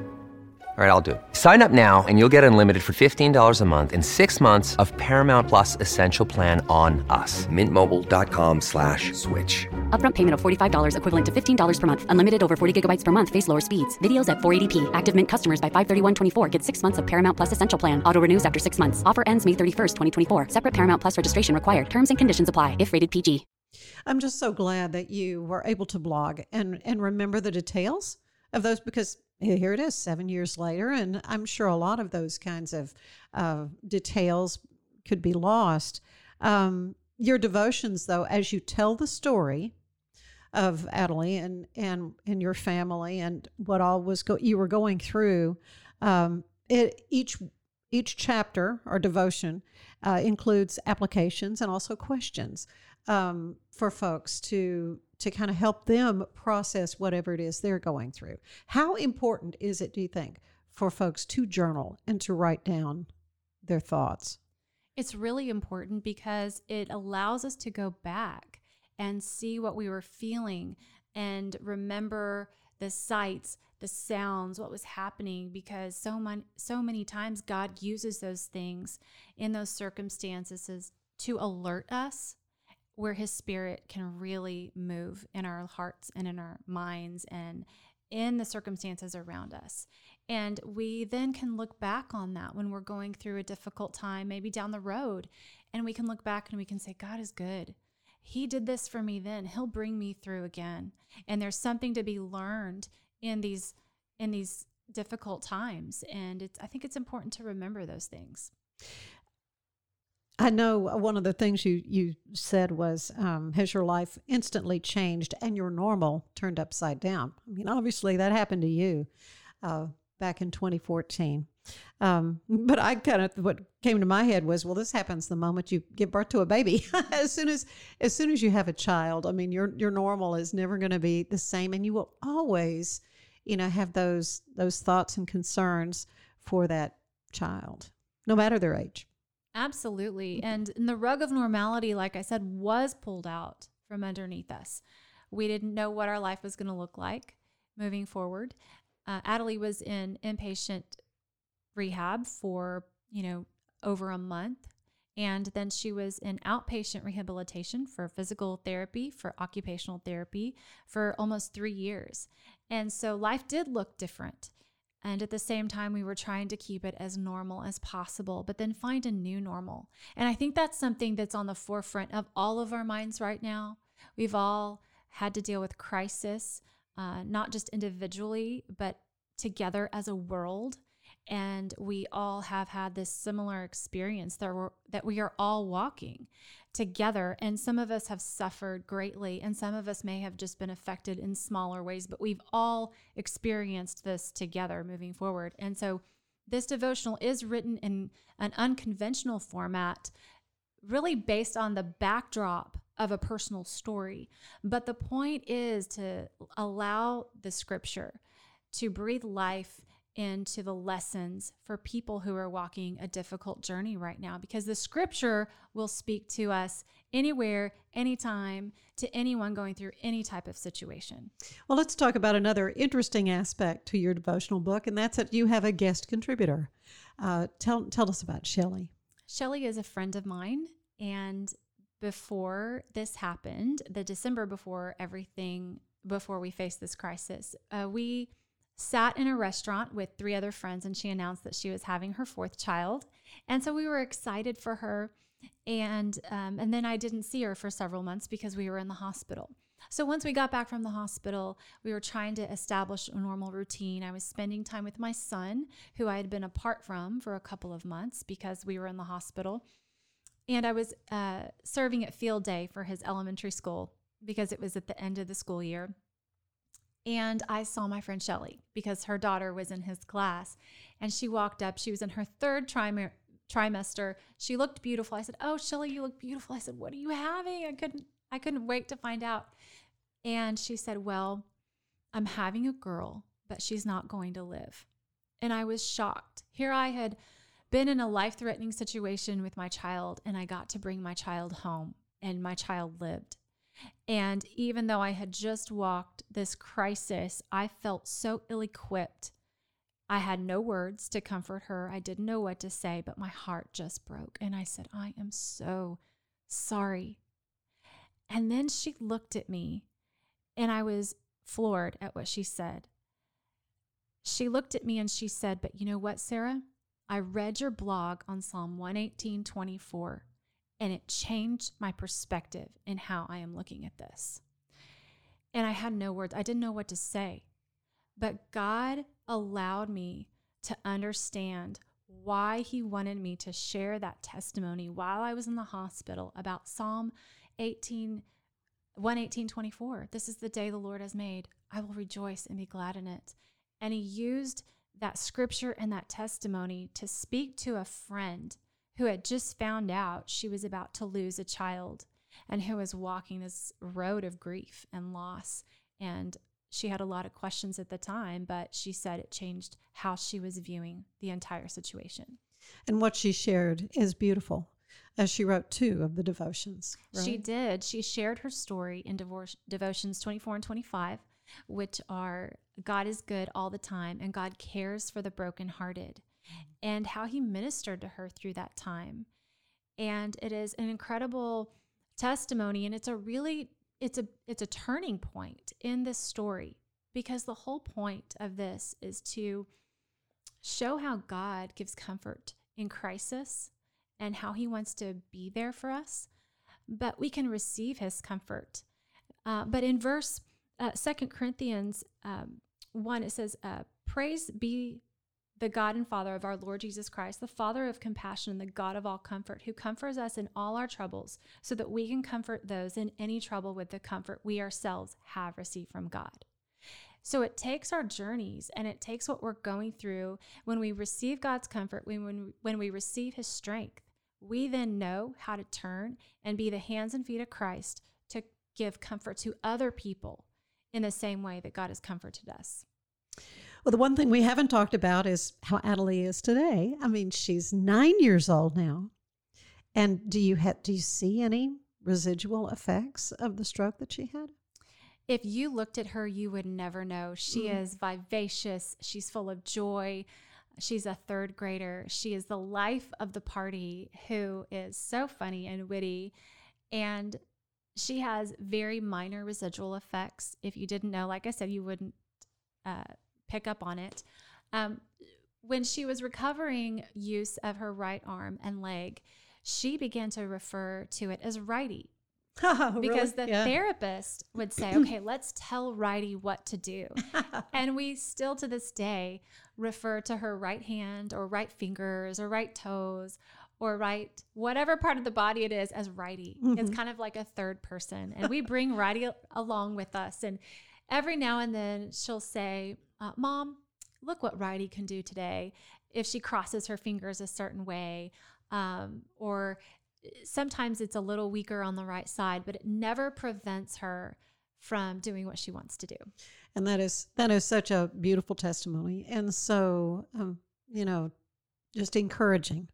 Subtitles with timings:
[0.81, 1.21] All right, I'll do it.
[1.33, 4.91] Sign up now and you'll get unlimited for $15 a month in six months of
[4.97, 7.45] Paramount Plus Essential Plan on us.
[7.51, 9.67] Mintmobile.com slash switch.
[9.91, 12.05] Upfront payment of $45 equivalent to $15 per month.
[12.09, 13.29] Unlimited over 40 gigabytes per month.
[13.29, 13.99] Face lower speeds.
[13.99, 14.89] Videos at 480p.
[14.95, 18.01] Active Mint customers by 531.24 get six months of Paramount Plus Essential Plan.
[18.01, 19.03] Auto renews after six months.
[19.05, 19.93] Offer ends May 31st,
[20.29, 20.47] 2024.
[20.49, 21.91] Separate Paramount Plus registration required.
[21.91, 23.45] Terms and conditions apply if rated PG.
[24.07, 28.17] I'm just so glad that you were able to blog and, and remember the details
[28.51, 30.89] of those because here it is seven years later.
[30.89, 32.93] And I'm sure a lot of those kinds of
[33.33, 34.59] uh, details
[35.07, 36.01] could be lost.
[36.39, 39.73] Um, your devotions, though, as you tell the story
[40.53, 44.99] of Adelie and, and, and your family and what all was go- you were going
[44.99, 45.57] through,
[46.01, 47.37] um, it, each
[47.91, 49.61] each chapter or devotion
[50.03, 52.65] uh, includes applications and also questions
[53.07, 58.11] um, for folks to to kind of help them process whatever it is they're going
[58.11, 58.37] through.
[58.67, 60.39] How important is it, do you think,
[60.71, 63.07] for folks to journal and to write down
[63.63, 64.39] their thoughts?
[64.97, 68.61] It's really important because it allows us to go back
[68.97, 70.75] and see what we were feeling
[71.15, 77.41] and remember the sights, the sounds, what was happening because so many so many times
[77.41, 78.99] God uses those things
[79.37, 82.35] in those circumstances to alert us
[83.01, 87.65] where his spirit can really move in our hearts and in our minds and
[88.11, 89.87] in the circumstances around us.
[90.29, 94.27] And we then can look back on that when we're going through a difficult time,
[94.27, 95.27] maybe down the road,
[95.73, 97.73] and we can look back and we can say, God is good.
[98.21, 99.45] He did this for me then.
[99.45, 100.91] He'll bring me through again.
[101.27, 102.87] And there's something to be learned
[103.19, 103.73] in these
[104.19, 106.03] in these difficult times.
[106.13, 108.51] And it's I think it's important to remember those things.
[110.41, 114.79] I know one of the things you, you said was, um, has your life instantly
[114.79, 117.33] changed and your normal turned upside down?
[117.47, 119.05] I mean, obviously that happened to you
[119.61, 119.85] uh,
[120.19, 121.45] back in 2014.
[121.99, 125.35] Um, but I kind of what came to my head was, well, this happens the
[125.35, 126.87] moment you give birth to a baby.
[127.11, 127.67] as soon as
[127.99, 130.91] as soon as you have a child, I mean, your your normal is never going
[130.91, 133.01] to be the same, and you will always,
[133.45, 136.07] you know, have those those thoughts and concerns
[136.47, 136.95] for that
[137.31, 137.91] child,
[138.25, 139.07] no matter their age.
[139.53, 140.41] Absolutely.
[140.43, 144.81] And, the rug of normality, like I said, was pulled out from underneath us.
[145.29, 147.35] We didn't know what our life was going to look like
[147.77, 148.53] moving forward.
[149.07, 150.83] Uh, Adelie was in inpatient
[151.75, 153.45] rehab for, you know,
[153.83, 154.67] over a month.
[155.17, 160.55] And then she was in outpatient rehabilitation for physical therapy, for occupational therapy
[160.87, 162.29] for almost three years.
[162.69, 164.51] And so life did look different.
[165.03, 168.43] And at the same time, we were trying to keep it as normal as possible,
[168.43, 169.89] but then find a new normal.
[170.15, 173.41] And I think that's something that's on the forefront of all of our minds right
[173.41, 173.77] now.
[174.15, 176.61] We've all had to deal with crisis,
[176.97, 178.99] uh, not just individually, but
[179.37, 180.77] together as a world.
[181.27, 186.27] And we all have had this similar experience that, we're, that we are all walking
[186.73, 187.37] together.
[187.39, 190.69] And some of us have suffered greatly, and some of us may have just been
[190.69, 195.53] affected in smaller ways, but we've all experienced this together moving forward.
[195.59, 196.01] And so
[196.47, 200.11] this devotional is written in an unconventional format,
[200.85, 204.29] really based on the backdrop of a personal story.
[204.63, 208.19] But the point is to allow the scripture
[208.73, 209.81] to breathe life
[210.15, 214.75] into the lessons for people who are walking a difficult journey right now because the
[214.75, 221.29] scripture will speak to us anywhere, anytime, to anyone going through any type of situation.
[221.67, 225.47] Well, let's talk about another interesting aspect to your devotional book, and that's that you
[225.47, 226.69] have a guest contributor.
[227.17, 228.89] Uh, tell, tell us about Shelly.
[229.27, 230.65] Shelly is a friend of mine,
[230.99, 231.53] and
[232.01, 238.29] before this happened, the December before everything, before we faced this crisis, uh, we
[238.81, 242.13] sat in a restaurant with three other friends and she announced that she was having
[242.13, 243.05] her fourth child.
[243.47, 245.11] And so we were excited for her.
[245.65, 248.87] And um, and then I didn't see her for several months because we were in
[248.87, 249.49] the hospital.
[249.89, 253.51] So once we got back from the hospital, we were trying to establish a normal
[253.51, 254.03] routine.
[254.03, 255.65] I was spending time with my son,
[255.97, 258.97] who I had been apart from for a couple of months because we were in
[258.97, 259.65] the hospital.
[260.47, 264.75] And I was uh, serving at field day for his elementary school because it was
[264.75, 265.95] at the end of the school year.
[267.05, 270.57] And I saw my friend Shelly because her daughter was in his class.
[270.99, 271.77] And she walked up.
[271.77, 273.09] She was in her third trim-
[273.51, 274.15] trimester.
[274.37, 275.17] She looked beautiful.
[275.17, 278.05] I said, "Oh, Shelly, you look beautiful." I said, "What are you having?" I couldn't
[278.31, 279.49] I couldn't wait to find out.
[280.23, 281.45] And she said, "Well,
[282.13, 284.85] I'm having a girl, but she's not going to live."
[285.41, 286.43] And I was shocked.
[286.51, 287.17] Here I had
[287.71, 291.53] been in a life-threatening situation with my child and I got to bring my child
[291.53, 293.37] home and my child lived.
[294.11, 299.31] And even though I had just walked this crisis, I felt so ill equipped.
[300.09, 301.89] I had no words to comfort her.
[301.89, 304.37] I didn't know what to say, but my heart just broke.
[304.41, 305.99] And I said, I am so
[306.45, 307.19] sorry.
[308.29, 309.85] And then she looked at me,
[310.57, 312.89] and I was floored at what she said.
[314.25, 316.63] She looked at me and she said, But you know what, Sarah?
[317.07, 320.25] I read your blog on Psalm 118 24
[320.81, 324.41] and it changed my perspective in how I am looking at this.
[325.53, 327.43] And I had no words, I didn't know what to say.
[328.17, 330.27] But God allowed me
[330.63, 335.63] to understand why He wanted me to share that testimony while I was in the
[335.63, 337.13] hospital about Psalm
[337.59, 338.23] 18.
[338.95, 342.65] 118 24 this is the day the lord has made i will rejoice and be
[342.65, 343.35] glad in it
[343.79, 344.63] and he used
[344.99, 348.57] that scripture and that testimony to speak to a friend
[348.97, 352.05] who had just found out she was about to lose a child
[352.49, 355.63] and who was walking this road of grief and loss.
[355.99, 356.35] And
[356.69, 360.15] she had a lot of questions at the time, but she said it changed how
[360.15, 362.37] she was viewing the entire situation.
[362.87, 364.69] And what she shared is beautiful,
[365.17, 366.97] as she wrote two of the devotions.
[367.13, 367.25] Right?
[367.25, 367.83] She did.
[367.83, 371.19] She shared her story in divorce, devotions 24 and 25,
[371.67, 376.21] which are God is good all the time and God cares for the brokenhearted
[376.83, 379.25] and how he ministered to her through that time.
[379.97, 381.71] And it is an incredible
[382.21, 383.67] testimony and it's a really
[383.99, 386.77] it's a it's a turning point in this story
[387.15, 389.65] because the whole point of this is to
[390.61, 393.71] show how God gives comfort in crisis
[394.19, 396.27] and how he wants to be there for us
[396.87, 398.83] but we can receive his comfort
[399.47, 400.41] uh, but in verse
[400.79, 402.61] uh, 2 corinthians um,
[402.93, 404.99] 1 it says uh, praise be
[405.61, 408.65] the God and Father of our Lord Jesus Christ, the Father of compassion and the
[408.65, 412.23] God of all comfort, who comforts us in all our troubles, so that we can
[412.23, 416.45] comfort those in any trouble with the comfort we ourselves have received from God.
[417.21, 421.39] So it takes our journeys and it takes what we're going through when we receive
[421.39, 424.01] God's comfort, when, when, when we receive his strength,
[424.41, 428.41] we then know how to turn and be the hands and feet of Christ to
[428.75, 430.45] give comfort to other people
[430.91, 432.85] in the same way that God has comforted us.
[433.83, 436.95] Well, the one thing we haven't talked about is how Adelie is today.
[437.01, 439.09] I mean, she's nine years old now.
[439.95, 444.27] And do you have do you see any residual effects of the stroke that she
[444.27, 444.49] had?
[445.27, 447.33] If you looked at her, you would never know.
[447.35, 447.81] She mm.
[447.81, 448.95] is vivacious.
[449.01, 450.25] She's full of joy.
[450.79, 452.05] She's a third grader.
[452.07, 456.33] She is the life of the party who is so funny and witty.
[456.91, 457.35] And
[457.95, 460.55] she has very minor residual effects.
[460.63, 462.13] If you didn't know, like I said, you wouldn't
[462.85, 463.03] uh,
[463.51, 464.23] pick up on it.
[464.71, 465.01] Um,
[465.61, 469.21] when she was recovering use of her right arm and leg,
[469.61, 472.09] she began to refer to it as righty.
[472.63, 473.45] Oh, because really?
[473.45, 473.63] the yeah.
[473.63, 477.07] therapist would say, okay, let's tell Righty what to do.
[477.73, 479.41] and we still to this day
[479.77, 483.39] refer to her right hand or right fingers or right toes
[483.79, 486.57] or right, whatever part of the body it is, as Righty.
[486.61, 486.77] Mm-hmm.
[486.77, 488.33] It's kind of like a third person.
[488.35, 490.43] And we bring Righty along with us.
[490.43, 490.59] And
[491.09, 493.77] every now and then she'll say, uh, Mom,
[494.21, 495.71] look what Righty can do today
[496.13, 498.31] if she crosses her fingers a certain way.
[498.71, 499.79] Um, or
[500.43, 504.37] sometimes it's a little weaker on the right side, but it never prevents her
[504.79, 506.15] from doing what she wants to do.
[506.75, 510.57] And that is that is such a beautiful testimony, and so um,
[510.91, 511.31] you know,
[511.95, 512.87] just encouraging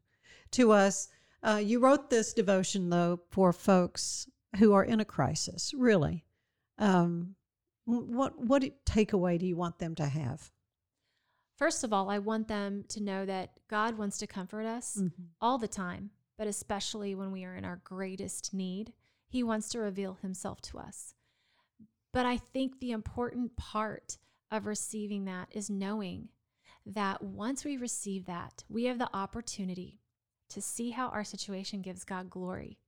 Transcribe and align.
to 0.51 0.71
us. 0.71 1.09
Uh, 1.43 1.61
you 1.63 1.79
wrote 1.79 2.09
this 2.09 2.33
devotion 2.33 2.89
though 2.89 3.21
for 3.29 3.53
folks 3.53 4.27
who 4.57 4.73
are 4.73 4.83
in 4.83 4.99
a 4.99 5.05
crisis, 5.05 5.73
really. 5.75 6.25
Um, 6.79 7.35
what 7.87 8.39
what 8.39 8.63
takeaway 8.85 9.39
do 9.39 9.45
you 9.45 9.55
want 9.55 9.79
them 9.79 9.95
to 9.95 10.05
have? 10.05 10.51
First 11.57 11.83
of 11.83 11.91
all, 11.91 12.09
I 12.09 12.19
want 12.19 12.47
them 12.47 12.83
to 12.89 13.01
know 13.01 13.25
that 13.25 13.51
God 13.67 13.97
wants 13.97 14.17
to 14.19 14.27
comfort 14.27 14.65
us 14.65 14.97
mm-hmm. 14.97 15.23
all 15.41 15.57
the 15.57 15.67
time, 15.67 16.11
but 16.37 16.47
especially 16.47 17.15
when 17.15 17.31
we 17.31 17.45
are 17.45 17.55
in 17.55 17.65
our 17.65 17.81
greatest 17.83 18.53
need. 18.53 18.93
He 19.29 19.43
wants 19.43 19.69
to 19.69 19.79
reveal 19.79 20.17
himself 20.21 20.61
to 20.61 20.77
us. 20.77 21.15
But 22.13 22.25
I 22.25 22.37
think 22.37 22.79
the 22.79 22.91
important 22.91 23.57
part 23.57 24.17
of 24.51 24.65
receiving 24.65 25.25
that 25.25 25.49
is 25.51 25.69
knowing 25.69 26.29
that 26.85 27.21
once 27.21 27.65
we 27.65 27.75
receive 27.75 28.25
that, 28.25 28.63
we 28.69 28.85
have 28.85 28.99
the 28.99 29.09
opportunity 29.13 29.99
to 30.49 30.61
see 30.61 30.91
how 30.91 31.09
our 31.09 31.25
situation 31.25 31.81
gives 31.81 32.05
God 32.05 32.29
glory. 32.29 32.79